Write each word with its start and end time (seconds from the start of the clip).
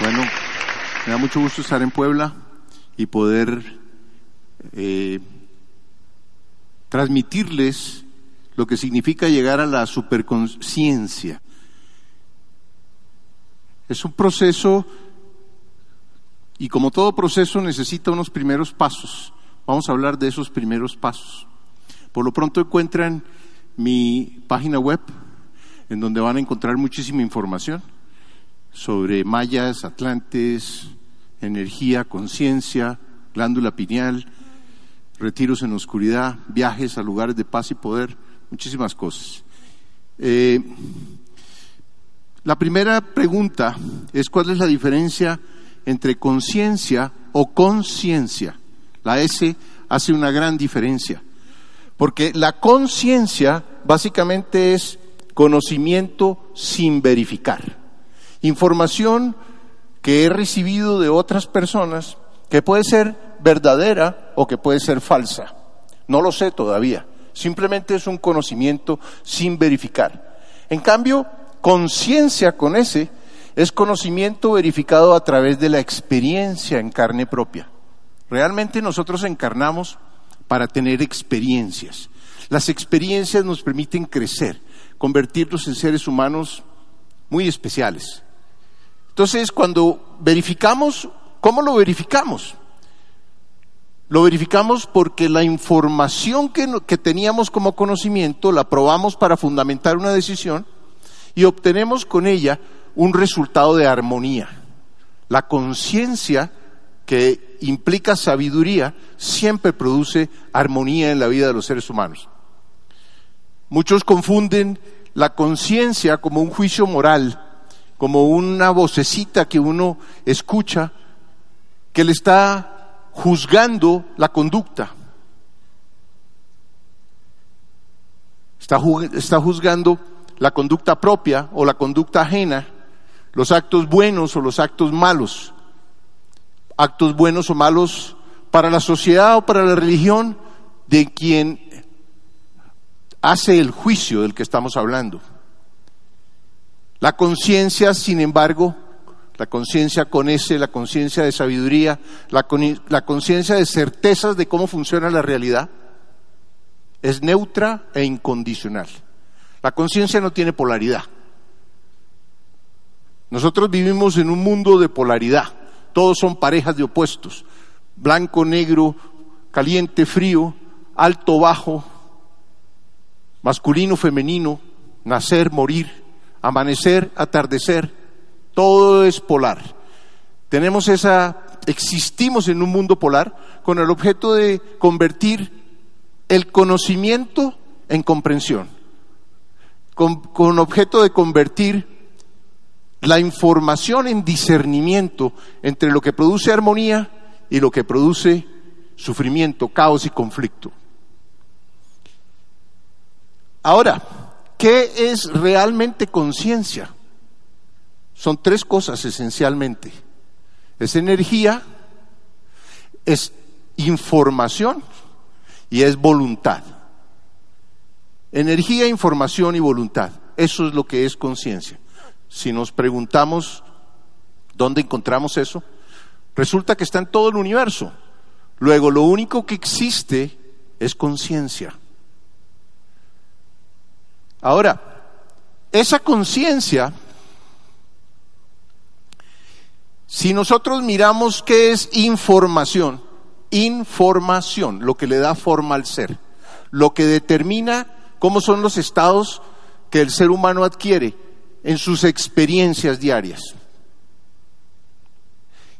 Bueno, 0.00 0.22
me 1.06 1.12
da 1.12 1.16
mucho 1.16 1.40
gusto 1.40 1.60
estar 1.60 1.80
en 1.80 1.92
Puebla 1.92 2.34
y 2.96 3.06
poder 3.06 3.78
eh, 4.72 5.20
transmitirles 6.88 8.04
lo 8.56 8.66
que 8.66 8.76
significa 8.76 9.28
llegar 9.28 9.60
a 9.60 9.66
la 9.66 9.86
superconciencia. 9.86 11.40
Es 13.88 14.04
un 14.04 14.12
proceso 14.12 14.84
y 16.58 16.68
como 16.68 16.90
todo 16.90 17.14
proceso 17.14 17.60
necesita 17.60 18.10
unos 18.10 18.28
primeros 18.28 18.72
pasos. 18.72 19.32
Vamos 19.66 19.88
a 19.88 19.92
hablar 19.92 20.18
de 20.18 20.28
esos 20.28 20.50
primeros 20.50 20.96
pasos. 20.96 21.46
Por 22.12 22.24
lo 22.24 22.32
pronto 22.32 22.60
encuentran 22.60 23.24
mi 23.76 24.42
página 24.46 24.78
web 24.78 25.00
en 25.88 26.00
donde 26.00 26.20
van 26.20 26.36
a 26.36 26.40
encontrar 26.40 26.76
muchísima 26.76 27.22
información 27.22 27.82
sobre 28.72 29.24
mayas, 29.24 29.84
atlantes, 29.84 30.88
energía, 31.40 32.04
conciencia, 32.04 32.98
glándula 33.34 33.76
pineal, 33.76 34.26
retiros 35.18 35.62
en 35.62 35.72
oscuridad, 35.72 36.38
viajes 36.48 36.98
a 36.98 37.02
lugares 37.02 37.36
de 37.36 37.44
paz 37.44 37.70
y 37.70 37.74
poder, 37.74 38.16
muchísimas 38.50 38.94
cosas. 38.94 39.44
Eh, 40.18 40.60
la 42.44 42.58
primera 42.58 43.00
pregunta 43.00 43.76
es 44.12 44.28
cuál 44.28 44.50
es 44.50 44.58
la 44.58 44.66
diferencia 44.66 45.38
entre 45.86 46.16
conciencia 46.16 47.12
o 47.32 47.52
conciencia. 47.52 48.58
La 49.04 49.20
S 49.20 49.56
hace 49.88 50.12
una 50.12 50.30
gran 50.30 50.56
diferencia, 50.56 51.22
porque 52.02 52.32
la 52.34 52.58
conciencia 52.58 53.62
básicamente 53.84 54.74
es 54.74 54.98
conocimiento 55.34 56.36
sin 56.52 57.00
verificar 57.00 57.78
información 58.40 59.36
que 60.00 60.24
he 60.24 60.28
recibido 60.28 60.98
de 60.98 61.08
otras 61.08 61.46
personas 61.46 62.16
que 62.50 62.60
puede 62.60 62.82
ser 62.82 63.14
verdadera 63.38 64.32
o 64.34 64.48
que 64.48 64.58
puede 64.58 64.80
ser 64.80 65.00
falsa. 65.00 65.54
No 66.08 66.20
lo 66.20 66.32
sé 66.32 66.50
todavía. 66.50 67.06
Simplemente 67.34 67.94
es 67.94 68.08
un 68.08 68.18
conocimiento 68.18 68.98
sin 69.22 69.56
verificar. 69.56 70.40
En 70.70 70.80
cambio, 70.80 71.24
conciencia 71.60 72.56
con 72.56 72.74
ese 72.74 73.10
es 73.54 73.70
conocimiento 73.70 74.50
verificado 74.50 75.14
a 75.14 75.22
través 75.22 75.60
de 75.60 75.68
la 75.68 75.78
experiencia 75.78 76.80
en 76.80 76.90
carne 76.90 77.26
propia. 77.26 77.68
Realmente 78.28 78.82
nosotros 78.82 79.22
encarnamos 79.22 80.00
para 80.48 80.66
tener 80.66 81.02
experiencias. 81.02 82.08
Las 82.48 82.68
experiencias 82.68 83.44
nos 83.44 83.62
permiten 83.62 84.04
crecer, 84.04 84.60
convertirnos 84.98 85.66
en 85.68 85.74
seres 85.74 86.06
humanos 86.06 86.62
muy 87.30 87.48
especiales. 87.48 88.22
Entonces, 89.08 89.50
cuando 89.52 90.16
verificamos, 90.20 91.08
¿cómo 91.40 91.62
lo 91.62 91.74
verificamos? 91.74 92.54
Lo 94.08 94.22
verificamos 94.22 94.86
porque 94.86 95.28
la 95.30 95.42
información 95.42 96.50
que, 96.50 96.66
que, 96.86 96.98
teníamos 96.98 97.50
como 97.50 97.72
conocimiento 97.74 98.52
la 98.52 98.68
probamos 98.68 99.16
para 99.16 99.38
fundamentar 99.38 99.96
una 99.96 100.12
decisión 100.12 100.66
y 101.34 101.44
obtenemos 101.44 102.04
con 102.04 102.26
ella 102.26 102.60
un 102.94 103.14
resultado 103.14 103.74
de 103.76 103.86
armonía. 103.86 104.50
La 105.28 105.48
conciencia 105.48 106.52
que 107.06 107.58
implica 107.60 108.16
sabiduría 108.16 108.94
siempre 109.16 109.72
produce 109.72 110.30
armonía 110.52 111.10
en 111.10 111.18
la 111.18 111.28
vida 111.28 111.46
de 111.46 111.52
los 111.52 111.66
seres 111.66 111.90
humanos. 111.90 112.28
Muchos 113.68 114.04
confunden 114.04 114.78
la 115.14 115.34
conciencia 115.34 116.18
como 116.18 116.40
un 116.40 116.50
juicio 116.50 116.86
moral 116.86 117.38
como 118.02 118.24
una 118.24 118.70
vocecita 118.70 119.46
que 119.46 119.60
uno 119.60 119.96
escucha 120.26 120.90
que 121.92 122.02
le 122.02 122.10
está 122.10 123.06
juzgando 123.12 124.06
la 124.16 124.30
conducta. 124.30 124.90
Está, 128.58 128.80
está 129.12 129.40
juzgando 129.40 130.00
la 130.38 130.50
conducta 130.50 131.00
propia 131.00 131.48
o 131.52 131.64
la 131.64 131.74
conducta 131.74 132.22
ajena, 132.22 132.66
los 133.34 133.52
actos 133.52 133.88
buenos 133.88 134.34
o 134.34 134.40
los 134.40 134.58
actos 134.58 134.90
malos, 134.90 135.54
actos 136.76 137.16
buenos 137.16 137.50
o 137.50 137.54
malos 137.54 138.16
para 138.50 138.70
la 138.70 138.80
sociedad 138.80 139.36
o 139.36 139.46
para 139.46 139.64
la 139.64 139.74
religión 139.74 140.38
de 140.86 141.06
quien 141.06 141.60
hace 143.20 143.58
el 143.58 143.70
juicio 143.70 144.22
del 144.22 144.34
que 144.34 144.42
estamos 144.42 144.76
hablando. 144.76 145.20
La 147.00 147.16
conciencia, 147.16 147.94
sin 147.94 148.20
embargo, 148.20 148.76
la 149.36 149.46
conciencia 149.46 150.04
con 150.04 150.28
ese, 150.28 150.58
la 150.58 150.68
conciencia 150.68 151.22
de 151.22 151.32
sabiduría, 151.32 151.98
la, 152.30 152.46
la 152.88 153.04
conciencia 153.04 153.54
de 153.56 153.66
certezas 153.66 154.36
de 154.36 154.46
cómo 154.46 154.66
funciona 154.66 155.10
la 155.10 155.22
realidad, 155.22 155.70
es 157.00 157.22
neutra 157.22 157.86
e 157.94 158.04
incondicional. 158.04 158.86
La 159.62 159.72
conciencia 159.72 160.20
no 160.20 160.32
tiene 160.32 160.52
polaridad. 160.52 161.04
Nosotros 163.30 163.70
vivimos 163.70 164.18
en 164.18 164.30
un 164.30 164.40
mundo 164.40 164.78
de 164.78 164.88
polaridad. 164.88 165.54
Todos 165.92 166.18
son 166.18 166.36
parejas 166.36 166.76
de 166.76 166.82
opuestos. 166.82 167.44
Blanco, 167.96 168.44
negro, 168.44 168.96
caliente, 169.50 170.06
frío, 170.06 170.54
alto, 170.96 171.38
bajo, 171.38 171.84
masculino, 173.42 173.96
femenino, 173.96 174.60
nacer, 175.04 175.50
morir 175.50 176.02
amanecer, 176.42 177.10
atardecer, 177.14 177.94
todo 178.52 179.04
es 179.04 179.20
polar. 179.20 179.62
Tenemos 180.48 180.88
esa, 180.88 181.38
existimos 181.66 182.48
en 182.48 182.60
un 182.62 182.68
mundo 182.68 182.98
polar 182.98 183.34
con 183.62 183.78
el 183.78 183.88
objeto 183.88 184.34
de 184.34 184.60
convertir 184.78 185.62
el 186.28 186.48
conocimiento 186.50 187.54
en 187.88 188.02
comprensión, 188.02 188.68
con, 189.94 190.20
con 190.20 190.58
objeto 190.58 191.02
de 191.02 191.10
convertir 191.10 191.91
la 193.02 193.20
información 193.20 194.08
en 194.08 194.24
discernimiento 194.24 195.32
entre 195.62 195.90
lo 195.90 196.00
que 196.00 196.12
produce 196.12 196.52
armonía 196.52 197.44
y 197.50 197.60
lo 197.60 197.70
que 197.70 197.84
produce 197.84 198.46
sufrimiento, 198.96 199.68
caos 199.68 200.06
y 200.06 200.10
conflicto. 200.10 200.72
Ahora, 203.62 204.02
¿Qué 204.62 205.10
es 205.10 205.24
realmente 205.24 206.06
conciencia? 206.06 206.88
Son 208.14 208.40
tres 208.40 208.64
cosas 208.64 209.04
esencialmente. 209.04 209.92
Es 210.78 210.94
energía, 210.94 211.64
es 213.04 213.32
información 213.74 214.84
y 215.68 215.82
es 215.82 215.96
voluntad. 215.96 216.62
Energía, 218.30 218.86
información 218.86 219.56
y 219.56 219.58
voluntad. 219.58 220.12
Eso 220.36 220.68
es 220.68 220.74
lo 220.74 220.84
que 220.84 221.04
es 221.04 221.16
conciencia. 221.16 221.80
Si 222.32 222.50
nos 222.50 222.72
preguntamos 222.72 223.62
dónde 224.54 224.80
encontramos 224.80 225.36
eso, 225.36 225.62
resulta 226.34 226.74
que 226.74 226.82
está 226.82 226.98
en 226.98 227.06
todo 227.06 227.28
el 227.28 227.36
universo. 227.36 227.92
Luego, 228.58 228.90
lo 228.90 229.02
único 229.02 229.44
que 229.44 229.54
existe 229.54 230.38
es 230.80 230.94
conciencia. 230.94 231.74
Ahora, 234.40 234.80
esa 235.72 235.98
conciencia, 235.98 236.94
si 240.06 240.32
nosotros 240.32 240.82
miramos 240.82 241.42
qué 241.42 241.72
es 241.72 241.90
información, 241.92 243.02
información, 243.50 244.86
lo 244.86 244.94
que 244.94 245.06
le 245.06 245.18
da 245.18 245.34
forma 245.34 245.74
al 245.74 245.84
ser, 245.84 246.18
lo 246.70 246.94
que 246.94 247.04
determina 247.04 248.14
cómo 248.18 248.40
son 248.40 248.62
los 248.62 248.78
estados 248.78 249.42
que 249.90 250.00
el 250.00 250.10
ser 250.10 250.30
humano 250.30 250.64
adquiere 250.64 251.14
en 251.64 251.78
sus 251.78 252.04
experiencias 252.04 252.98
diarias. 252.98 253.54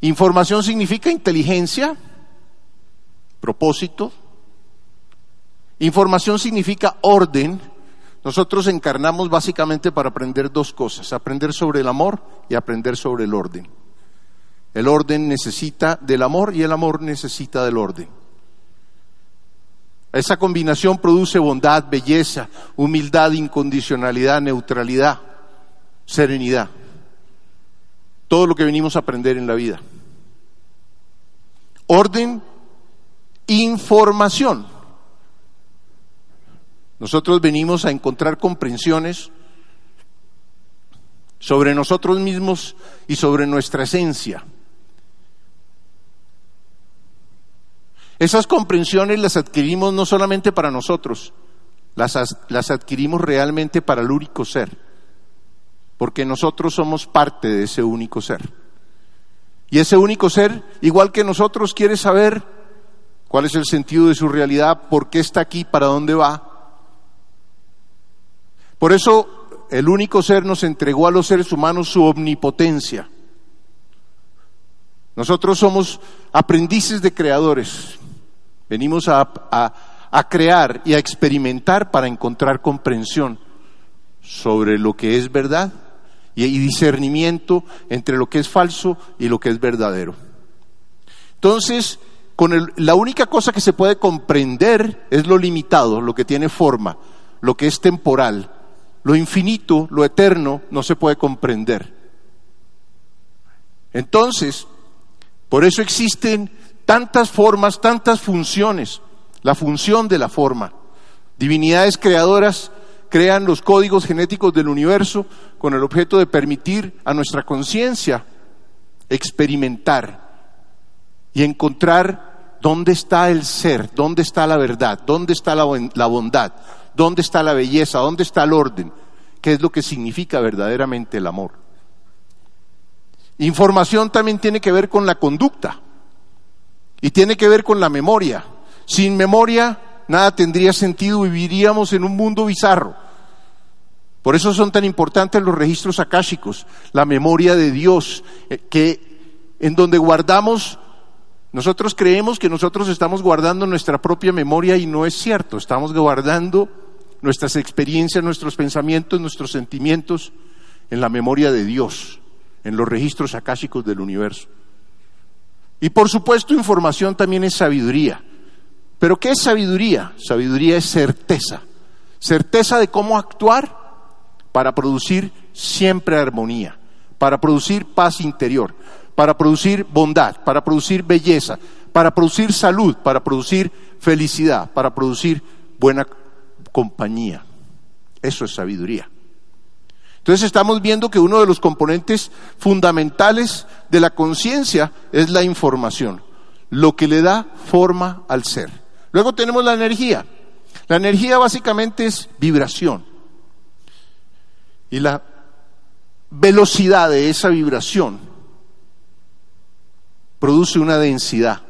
Información 0.00 0.62
significa 0.62 1.11
inteligencia, 1.11 1.96
propósito, 3.40 4.12
Información 5.82 6.38
significa 6.38 6.96
orden. 7.00 7.61
Nosotros 8.23 8.69
encarnamos 8.69 9.29
básicamente 9.29 9.90
para 9.90 10.11
aprender 10.11 10.52
dos 10.52 10.73
cosas, 10.73 11.12
aprender 11.12 11.52
sobre 11.52 11.81
el 11.81 11.88
amor 11.88 12.23
y 12.49 12.55
aprender 12.55 12.96
sobre 12.96 13.25
el 13.25 13.35
orden. 13.35 13.67
El 14.75 14.87
orden 14.87 15.26
necesita 15.26 15.99
del 16.00 16.23
amor 16.23 16.55
y 16.55 16.62
el 16.62 16.70
amor 16.70 17.02
necesita 17.02 17.64
del 17.64 17.78
orden. 17.78 18.08
Esa 20.12 20.37
combinación 20.37 20.99
produce 20.99 21.40
bondad, 21.40 21.87
belleza, 21.90 22.49
humildad, 22.76 23.32
incondicionalidad, 23.32 24.40
neutralidad, 24.40 25.19
serenidad. 26.12 26.69
Todo 28.29 28.47
lo 28.47 28.55
que 28.55 28.64
venimos 28.64 28.97
a 28.97 29.00
aprender 29.00 29.37
en 29.37 29.47
la 29.47 29.55
vida. 29.55 29.81
Orden, 31.87 32.43
información. 33.47 34.67
Nosotros 36.99 37.41
venimos 37.41 37.85
a 37.85 37.91
encontrar 37.91 38.38
comprensiones 38.38 39.31
sobre 41.38 41.75
nosotros 41.75 42.20
mismos 42.20 42.76
y 43.09 43.17
sobre 43.17 43.47
nuestra 43.47 43.82
esencia. 43.82 44.44
Esas 48.20 48.47
comprensiones 48.47 49.19
las 49.19 49.37
adquirimos 49.37 49.93
no 49.93 50.06
solamente 50.06 50.53
para 50.53 50.70
nosotros, 50.70 51.32
las, 51.97 52.17
las, 52.49 52.70
adquirimos 52.70 53.20
realmente 53.20 53.82
para 53.82 54.03
el 54.03 54.12
único 54.12 54.44
ser, 54.44 54.79
porque 56.02 56.25
nosotros 56.25 56.75
somos 56.75 57.06
parte 57.06 57.46
de 57.46 57.62
ese 57.62 57.81
único 57.81 58.20
ser. 58.20 58.52
Y 59.70 59.78
ese 59.78 59.96
único 59.96 60.28
ser, 60.31 60.64
igual 60.81 61.12
que 61.12 61.22
nosotros, 61.22 61.75
quiere 61.75 61.96
saber 61.96 62.43
cuál 63.28 63.44
es 63.44 63.54
el 63.54 63.64
sentido 63.64 64.08
de 64.08 64.16
su 64.16 64.28
realidad, 64.28 64.88
por 64.90 65.10
qué 65.10 65.20
está 65.20 65.43
aquí, 65.43 65.62
para 65.62 65.87
dónde 65.87 66.14
va. 66.14 66.43
Por 68.81 68.93
eso 68.93 69.46
el 69.70 69.88
único 69.88 70.25
ser 70.25 70.44
nos 70.44 70.64
entregó 70.64 71.06
a 71.06 71.12
los 71.12 71.28
seres 71.28 71.52
humanos 71.52 71.90
su 71.90 72.02
omnipotencia. 72.02 73.08
Nosotros 75.14 75.56
somos 75.56 76.00
aprendices 76.32 77.00
de 77.00 77.14
creadores. 77.14 77.96
Venimos 78.69 79.06
a, 79.06 80.25
crear 80.28 80.82
y 80.84 80.94
a 80.94 80.99
experimentar 80.99 81.93
para 81.93 82.08
encontrar 82.08 82.60
comprensión 82.60 83.38
sobre 84.20 84.81
lo 84.81 84.94
que 84.94 85.16
es 85.16 85.31
verdad 85.31 85.72
y, 86.34 86.58
discernimiento 86.58 87.64
entre 87.88 88.17
lo 88.17 88.29
que 88.29 88.38
es 88.38 88.49
falso 88.49 88.96
y 89.19 89.29
lo 89.29 89.38
que 89.38 89.50
es 89.50 89.61
verdadero. 89.61 90.14
Entonces, 91.34 91.99
con 92.37 92.73
la 92.76 92.94
única 92.94 93.26
cosa 93.26 93.52
que 93.52 93.61
se 93.61 93.73
puede 93.73 93.96
comprender 93.96 95.06
es 95.11 95.26
lo 95.26 95.38
limitado, 95.38 96.00
lo 96.00 96.14
que 96.14 96.25
tiene 96.25 96.49
forma, 96.49 96.96
lo 97.40 97.56
que 97.56 97.67
es 97.67 97.81
temporal. 97.81 98.50
Lo 99.05 99.17
infinito, 99.17 99.88
lo 99.90 100.05
eterno, 100.05 100.62
no 100.70 100.82
se 100.82 100.94
puede 100.94 101.17
comprender. 101.17 101.93
Entonces, 103.93 104.67
por 105.49 105.64
eso 105.64 105.82
existen 105.82 106.50
tantas 106.87 107.31
formas, 107.31 107.81
tantas 107.81 108.20
funciones, 108.20 109.00
la 109.43 109.55
función 109.55 110.08
de 110.08 110.19
la 110.19 110.28
forma. 110.28 110.73
Divinidades 111.37 111.99
creadoras 111.99 112.70
crean 113.12 113.44
los 113.44 113.61
códigos 113.61 114.06
genéticos 114.06 114.55
del 114.55 114.69
universo 114.69 115.26
con 115.59 115.75
el 115.75 115.82
objeto 115.82 116.17
de 116.19 116.25
permitir 116.25 116.99
a 117.05 117.12
nuestra 117.12 117.43
conciencia 117.43 118.25
experimentar 119.11 120.31
y 121.35 121.43
encontrar 121.43 122.56
dónde 122.62 122.93
está 122.93 123.29
el 123.29 123.44
ser, 123.44 123.91
dónde 123.94 124.23
está 124.23 124.47
la 124.47 124.56
verdad, 124.56 124.99
dónde 125.05 125.35
está 125.35 125.55
la, 125.55 125.64
bondad, 126.06 126.55
dónde 126.94 127.20
está 127.20 127.43
la 127.43 127.53
belleza, 127.53 127.99
dónde 127.99 128.23
está 128.23 128.44
el 128.44 128.55
orden, 128.55 128.91
qué 129.43 129.53
es 129.53 129.61
lo 129.61 129.69
que 129.69 129.82
significa 129.82 130.41
verdaderamente 130.41 131.19
el 131.19 131.26
amor. 131.26 131.53
Información 133.37 134.09
también 134.09 134.38
tiene 134.38 134.59
que 134.59 134.73
ver 134.73 134.88
con 134.88 135.05
la 135.05 135.17
conducta. 135.17 135.81
Y 137.03 137.11
tiene 137.11 137.37
que 137.37 137.49
ver 137.49 137.62
con 137.62 137.79
la 137.79 137.91
memoria. 137.91 138.43
Sin 138.87 139.19
memoria 139.19 139.79
nada 140.08 140.34
tendría 140.34 140.72
sentido, 140.72 141.22
viviríamos 141.22 141.93
en 141.93 142.04
un 142.04 142.16
mundo 142.16 142.46
bizarro. 142.46 142.94
Por 144.22 144.37
eso 144.37 144.54
son 144.54 144.70
tan 144.70 144.84
importantes 144.84 145.43
los 145.43 145.54
registros 145.54 145.99
akáshicos, 145.99 146.66
la 146.93 147.04
memoria 147.04 147.56
de 147.56 147.72
Dios, 147.72 148.22
eh, 148.50 148.58
que 148.70 149.56
en 149.58 149.75
donde 149.75 149.99
guardamos, 149.99 150.78
nosotros 151.52 151.94
creemos 151.94 152.38
que 152.38 152.49
nosotros 152.49 152.88
estamos 152.88 153.20
guardando 153.20 153.66
nuestra 153.66 154.00
propia 154.00 154.32
memoria 154.32 154.76
y 154.76 154.87
no 154.87 155.06
es 155.06 155.14
cierto, 155.14 155.56
estamos 155.56 155.93
guardando 155.93 156.69
nuestras 157.20 157.56
experiencias, 157.56 158.22
nuestros 158.22 158.56
pensamientos, 158.56 159.20
nuestros 159.20 159.52
sentimientos 159.52 160.32
en 160.90 161.00
la 161.00 161.08
memoria 161.08 161.50
de 161.50 161.64
Dios, 161.64 162.20
en 162.64 162.76
los 162.76 162.88
registros 162.88 163.34
akáshicos 163.34 163.84
del 163.84 164.00
universo. 164.00 164.49
Y 165.81 165.90
por 165.90 166.08
supuesto, 166.08 166.54
información 166.54 167.16
también 167.16 167.43
es 167.43 167.54
sabiduría. 167.54 168.22
Pero 169.02 169.19
¿qué 169.19 169.32
es 169.32 169.43
sabiduría? 169.43 170.12
Sabiduría 170.16 170.76
es 170.76 170.84
certeza. 170.84 171.60
Certeza 172.20 172.78
de 172.78 172.87
cómo 172.87 173.19
actuar 173.19 173.76
para 174.52 174.76
producir 174.76 175.32
siempre 175.52 176.16
armonía, 176.16 176.78
para 177.19 177.40
producir 177.40 177.84
paz 177.84 178.20
interior, 178.20 178.76
para 179.16 179.37
producir 179.37 179.84
bondad, 179.93 180.37
para 180.44 180.62
producir 180.62 181.02
belleza, 181.02 181.58
para 181.93 182.14
producir 182.14 182.52
salud, 182.52 182.94
para 182.94 183.25
producir 183.25 183.72
felicidad, 183.99 184.70
para 184.70 184.94
producir 184.94 185.43
buena 185.81 186.06
compañía. 186.70 187.44
Eso 188.22 188.44
es 188.44 188.54
sabiduría. 188.54 189.10
Entonces 190.19 190.46
estamos 190.46 190.81
viendo 190.81 191.10
que 191.10 191.19
uno 191.19 191.40
de 191.40 191.46
los 191.46 191.58
componentes 191.58 192.31
fundamentales 192.56 193.66
de 193.90 193.99
la 193.99 194.10
conciencia 194.10 194.93
es 195.10 195.28
la 195.28 195.43
información, 195.43 196.22
lo 196.70 196.94
que 196.94 197.08
le 197.08 197.20
da 197.20 197.49
forma 197.66 198.22
al 198.28 198.44
ser. 198.44 198.81
Luego 199.12 199.35
tenemos 199.35 199.64
la 199.64 199.75
energía. 199.75 200.26
La 200.88 200.97
energía 200.97 201.38
básicamente 201.38 202.06
es 202.06 202.29
vibración. 202.38 203.05
Y 204.91 205.00
la 205.00 205.23
velocidad 206.31 207.11
de 207.11 207.31
esa 207.31 207.49
vibración 207.49 208.19
produce 210.38 210.79
una 210.79 210.99
densidad 210.99 211.62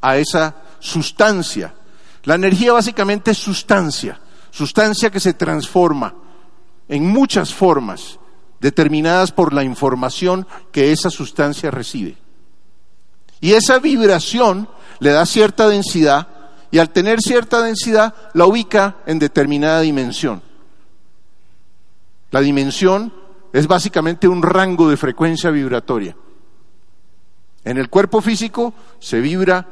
a 0.00 0.16
esa 0.18 0.56
sustancia. 0.80 1.74
La 2.24 2.34
energía 2.34 2.72
básicamente 2.72 3.30
es 3.30 3.38
sustancia, 3.38 4.20
sustancia 4.50 5.10
que 5.10 5.20
se 5.20 5.34
transforma 5.34 6.14
en 6.88 7.06
muchas 7.06 7.54
formas 7.54 8.18
determinadas 8.60 9.30
por 9.32 9.52
la 9.52 9.62
información 9.62 10.46
que 10.72 10.92
esa 10.92 11.10
sustancia 11.10 11.70
recibe. 11.70 12.16
Y 13.40 13.52
esa 13.52 13.78
vibración 13.78 14.68
le 14.98 15.10
da 15.10 15.24
cierta 15.24 15.68
densidad 15.68 16.28
y 16.70 16.78
al 16.78 16.90
tener 16.90 17.20
cierta 17.20 17.62
densidad 17.62 18.14
la 18.34 18.46
ubica 18.46 18.98
en 19.06 19.18
determinada 19.18 19.80
dimensión. 19.80 20.42
La 22.30 22.40
dimensión 22.40 23.12
es 23.52 23.66
básicamente 23.66 24.28
un 24.28 24.42
rango 24.42 24.88
de 24.88 24.96
frecuencia 24.96 25.50
vibratoria. 25.50 26.14
En 27.64 27.78
el 27.78 27.88
cuerpo 27.88 28.20
físico 28.20 28.74
se 28.98 29.20
vibra 29.20 29.66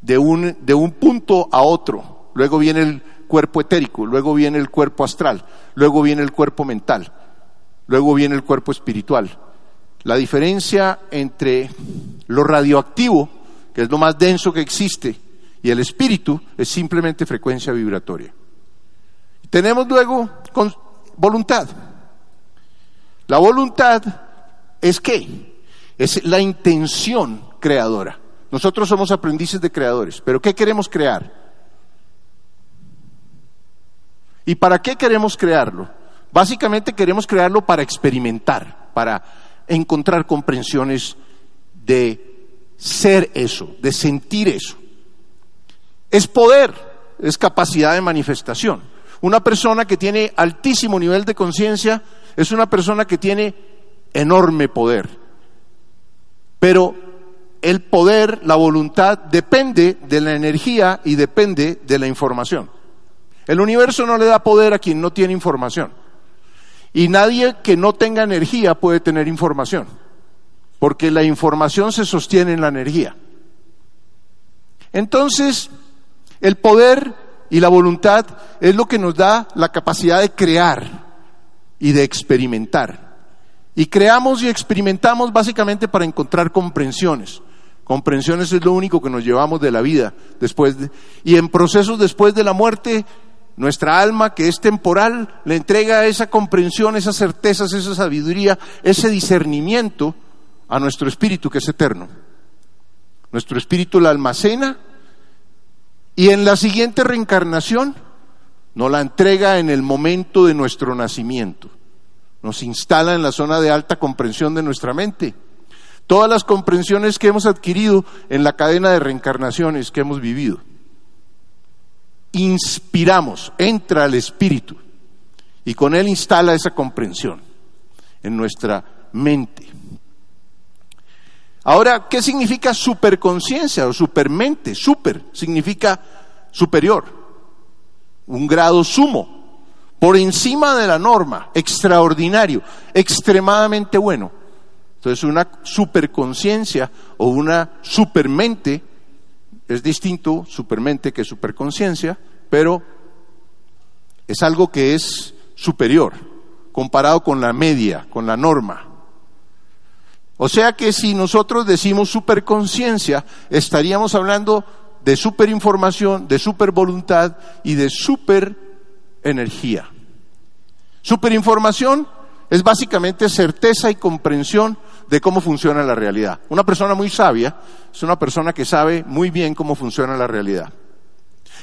de 0.00 0.18
un, 0.18 0.56
de 0.60 0.74
un 0.74 0.92
punto 0.92 1.48
a 1.50 1.62
otro. 1.62 2.30
Luego 2.34 2.58
viene 2.58 2.82
el 2.82 3.02
cuerpo 3.26 3.60
etérico, 3.60 4.06
luego 4.06 4.34
viene 4.34 4.58
el 4.58 4.70
cuerpo 4.70 5.04
astral, 5.04 5.44
luego 5.74 6.02
viene 6.02 6.22
el 6.22 6.30
cuerpo 6.30 6.64
mental, 6.64 7.12
luego 7.88 8.14
viene 8.14 8.36
el 8.36 8.44
cuerpo 8.44 8.70
espiritual. 8.70 9.38
La 10.04 10.14
diferencia 10.14 11.00
entre 11.10 11.68
lo 12.28 12.44
radioactivo, 12.44 13.28
que 13.76 13.82
es 13.82 13.90
lo 13.90 13.98
más 13.98 14.16
denso 14.16 14.54
que 14.54 14.62
existe, 14.62 15.14
y 15.62 15.70
el 15.70 15.78
espíritu 15.80 16.40
es 16.56 16.66
simplemente 16.66 17.26
frecuencia 17.26 17.74
vibratoria. 17.74 18.32
Tenemos 19.50 19.86
luego 19.86 20.30
con 20.50 20.74
voluntad. 21.18 21.68
La 23.26 23.36
voluntad 23.36 24.02
es 24.80 24.98
qué? 24.98 25.60
Es 25.98 26.24
la 26.24 26.40
intención 26.40 27.50
creadora. 27.60 28.18
Nosotros 28.50 28.88
somos 28.88 29.10
aprendices 29.10 29.60
de 29.60 29.70
creadores, 29.70 30.22
pero 30.22 30.40
¿qué 30.40 30.54
queremos 30.54 30.88
crear? 30.88 31.30
¿Y 34.46 34.54
para 34.54 34.80
qué 34.80 34.96
queremos 34.96 35.36
crearlo? 35.36 35.86
Básicamente 36.32 36.94
queremos 36.94 37.26
crearlo 37.26 37.66
para 37.66 37.82
experimentar, 37.82 38.88
para 38.94 39.22
encontrar 39.68 40.26
comprensiones 40.26 41.14
de 41.74 42.35
ser 42.76 43.30
eso, 43.34 43.74
de 43.80 43.92
sentir 43.92 44.48
eso. 44.48 44.76
Es 46.10 46.26
poder, 46.26 46.72
es 47.18 47.38
capacidad 47.38 47.94
de 47.94 48.00
manifestación. 48.00 48.82
Una 49.20 49.40
persona 49.40 49.86
que 49.86 49.96
tiene 49.96 50.32
altísimo 50.36 50.98
nivel 50.98 51.24
de 51.24 51.34
conciencia 51.34 52.02
es 52.36 52.52
una 52.52 52.68
persona 52.68 53.06
que 53.06 53.18
tiene 53.18 53.54
enorme 54.12 54.68
poder. 54.68 55.08
Pero 56.58 56.94
el 57.62 57.82
poder, 57.82 58.40
la 58.44 58.56
voluntad, 58.56 59.18
depende 59.18 59.96
de 60.06 60.20
la 60.20 60.34
energía 60.34 61.00
y 61.04 61.14
depende 61.14 61.80
de 61.84 61.98
la 61.98 62.06
información. 62.06 62.70
El 63.46 63.60
universo 63.60 64.06
no 64.06 64.18
le 64.18 64.26
da 64.26 64.42
poder 64.42 64.74
a 64.74 64.78
quien 64.78 65.00
no 65.00 65.12
tiene 65.12 65.32
información. 65.32 65.92
Y 66.92 67.08
nadie 67.08 67.56
que 67.62 67.76
no 67.76 67.92
tenga 67.92 68.22
energía 68.22 68.74
puede 68.74 69.00
tener 69.00 69.28
información, 69.28 69.86
porque 70.78 71.10
la 71.10 71.22
información 71.22 71.92
se 71.92 72.04
sostiene 72.04 72.52
en 72.52 72.60
la 72.60 72.68
energía. 72.68 73.16
Entonces, 74.92 75.70
el 76.40 76.56
poder 76.56 77.14
y 77.50 77.60
la 77.60 77.68
voluntad 77.68 78.26
es 78.60 78.74
lo 78.74 78.86
que 78.86 78.98
nos 78.98 79.14
da 79.14 79.48
la 79.54 79.70
capacidad 79.70 80.20
de 80.20 80.30
crear 80.30 81.04
y 81.78 81.92
de 81.92 82.02
experimentar. 82.02 83.06
Y 83.74 83.86
creamos 83.86 84.42
y 84.42 84.48
experimentamos 84.48 85.32
básicamente 85.32 85.88
para 85.88 86.04
encontrar 86.04 86.50
comprensiones. 86.50 87.42
Comprensiones 87.84 88.52
es 88.52 88.64
lo 88.64 88.72
único 88.72 89.00
que 89.00 89.10
nos 89.10 89.24
llevamos 89.24 89.60
de 89.60 89.70
la 89.70 89.80
vida 89.80 90.12
después 90.40 90.78
de, 90.78 90.90
y 91.22 91.36
en 91.36 91.48
procesos 91.48 91.98
después 91.98 92.34
de 92.34 92.42
la 92.42 92.52
muerte 92.52 93.04
nuestra 93.56 94.00
alma, 94.00 94.34
que 94.34 94.48
es 94.48 94.60
temporal, 94.60 95.40
le 95.44 95.56
entrega 95.56 96.04
esa 96.06 96.28
comprensión, 96.28 96.96
esas 96.96 97.16
certezas, 97.16 97.72
esa 97.72 97.94
sabiduría, 97.94 98.58
ese 98.82 99.08
discernimiento 99.08 100.14
a 100.68 100.78
nuestro 100.78 101.08
espíritu 101.08 101.50
que 101.50 101.58
es 101.58 101.68
eterno. 101.68 102.08
Nuestro 103.32 103.58
espíritu 103.58 104.00
la 104.00 104.10
almacena 104.10 104.78
y 106.14 106.30
en 106.30 106.44
la 106.44 106.56
siguiente 106.56 107.04
reencarnación 107.04 107.94
nos 108.74 108.90
la 108.90 109.00
entrega 109.00 109.58
en 109.58 109.70
el 109.70 109.82
momento 109.82 110.46
de 110.46 110.54
nuestro 110.54 110.94
nacimiento. 110.94 111.70
Nos 112.42 112.62
instala 112.62 113.14
en 113.14 113.22
la 113.22 113.32
zona 113.32 113.60
de 113.60 113.70
alta 113.70 113.96
comprensión 113.96 114.54
de 114.54 114.62
nuestra 114.62 114.94
mente. 114.94 115.34
Todas 116.06 116.30
las 116.30 116.44
comprensiones 116.44 117.18
que 117.18 117.28
hemos 117.28 117.46
adquirido 117.46 118.04
en 118.28 118.44
la 118.44 118.54
cadena 118.54 118.90
de 118.90 119.00
reencarnaciones 119.00 119.90
que 119.90 120.00
hemos 120.00 120.20
vivido 120.20 120.60
inspiramos, 122.36 123.52
entra 123.58 124.04
al 124.04 124.14
espíritu 124.14 124.76
y 125.64 125.74
con 125.74 125.94
él 125.94 126.06
instala 126.08 126.54
esa 126.54 126.70
comprensión 126.72 127.40
en 128.22 128.36
nuestra 128.36 129.08
mente. 129.12 129.66
Ahora, 131.68 132.06
¿qué 132.08 132.22
significa 132.22 132.72
superconciencia 132.72 133.88
o 133.88 133.92
supermente? 133.92 134.72
Super 134.72 135.20
significa 135.32 136.00
superior, 136.52 137.04
un 138.28 138.46
grado 138.46 138.84
sumo, 138.84 139.64
por 139.98 140.16
encima 140.16 140.76
de 140.76 140.86
la 140.86 140.96
norma, 140.96 141.50
extraordinario, 141.54 142.62
extremadamente 142.94 143.98
bueno. 143.98 144.30
Entonces, 144.94 145.24
una 145.24 145.48
superconciencia 145.64 146.88
o 147.16 147.30
una 147.30 147.72
supermente 147.82 148.80
es 149.66 149.82
distinto 149.82 150.44
supermente 150.48 151.12
que 151.12 151.24
superconciencia, 151.24 152.16
pero 152.48 152.80
es 154.28 154.40
algo 154.44 154.68
que 154.68 154.94
es 154.94 155.34
superior 155.56 156.12
comparado 156.70 157.24
con 157.24 157.40
la 157.40 157.52
media, 157.52 158.06
con 158.08 158.24
la 158.24 158.36
norma. 158.36 158.85
O 160.38 160.48
sea 160.48 160.74
que 160.74 160.92
si 160.92 161.14
nosotros 161.14 161.66
decimos 161.66 162.10
superconciencia, 162.10 163.24
estaríamos 163.48 164.14
hablando 164.14 164.64
de 165.04 165.16
superinformación, 165.16 166.28
de 166.28 166.38
supervoluntad 166.38 167.36
y 167.62 167.74
de 167.74 167.88
superenergía. 167.88 169.88
Superinformación 171.00 172.06
es 172.50 172.62
básicamente 172.62 173.28
certeza 173.28 173.90
y 173.90 173.94
comprensión 173.94 174.76
de 175.08 175.20
cómo 175.20 175.40
funciona 175.40 175.82
la 175.84 175.94
realidad. 175.94 176.40
Una 176.48 176.64
persona 176.64 176.94
muy 176.94 177.08
sabia 177.08 177.56
es 177.92 178.02
una 178.02 178.18
persona 178.18 178.52
que 178.52 178.64
sabe 178.64 179.04
muy 179.06 179.30
bien 179.30 179.54
cómo 179.54 179.74
funciona 179.74 180.16
la 180.16 180.26
realidad. 180.26 180.72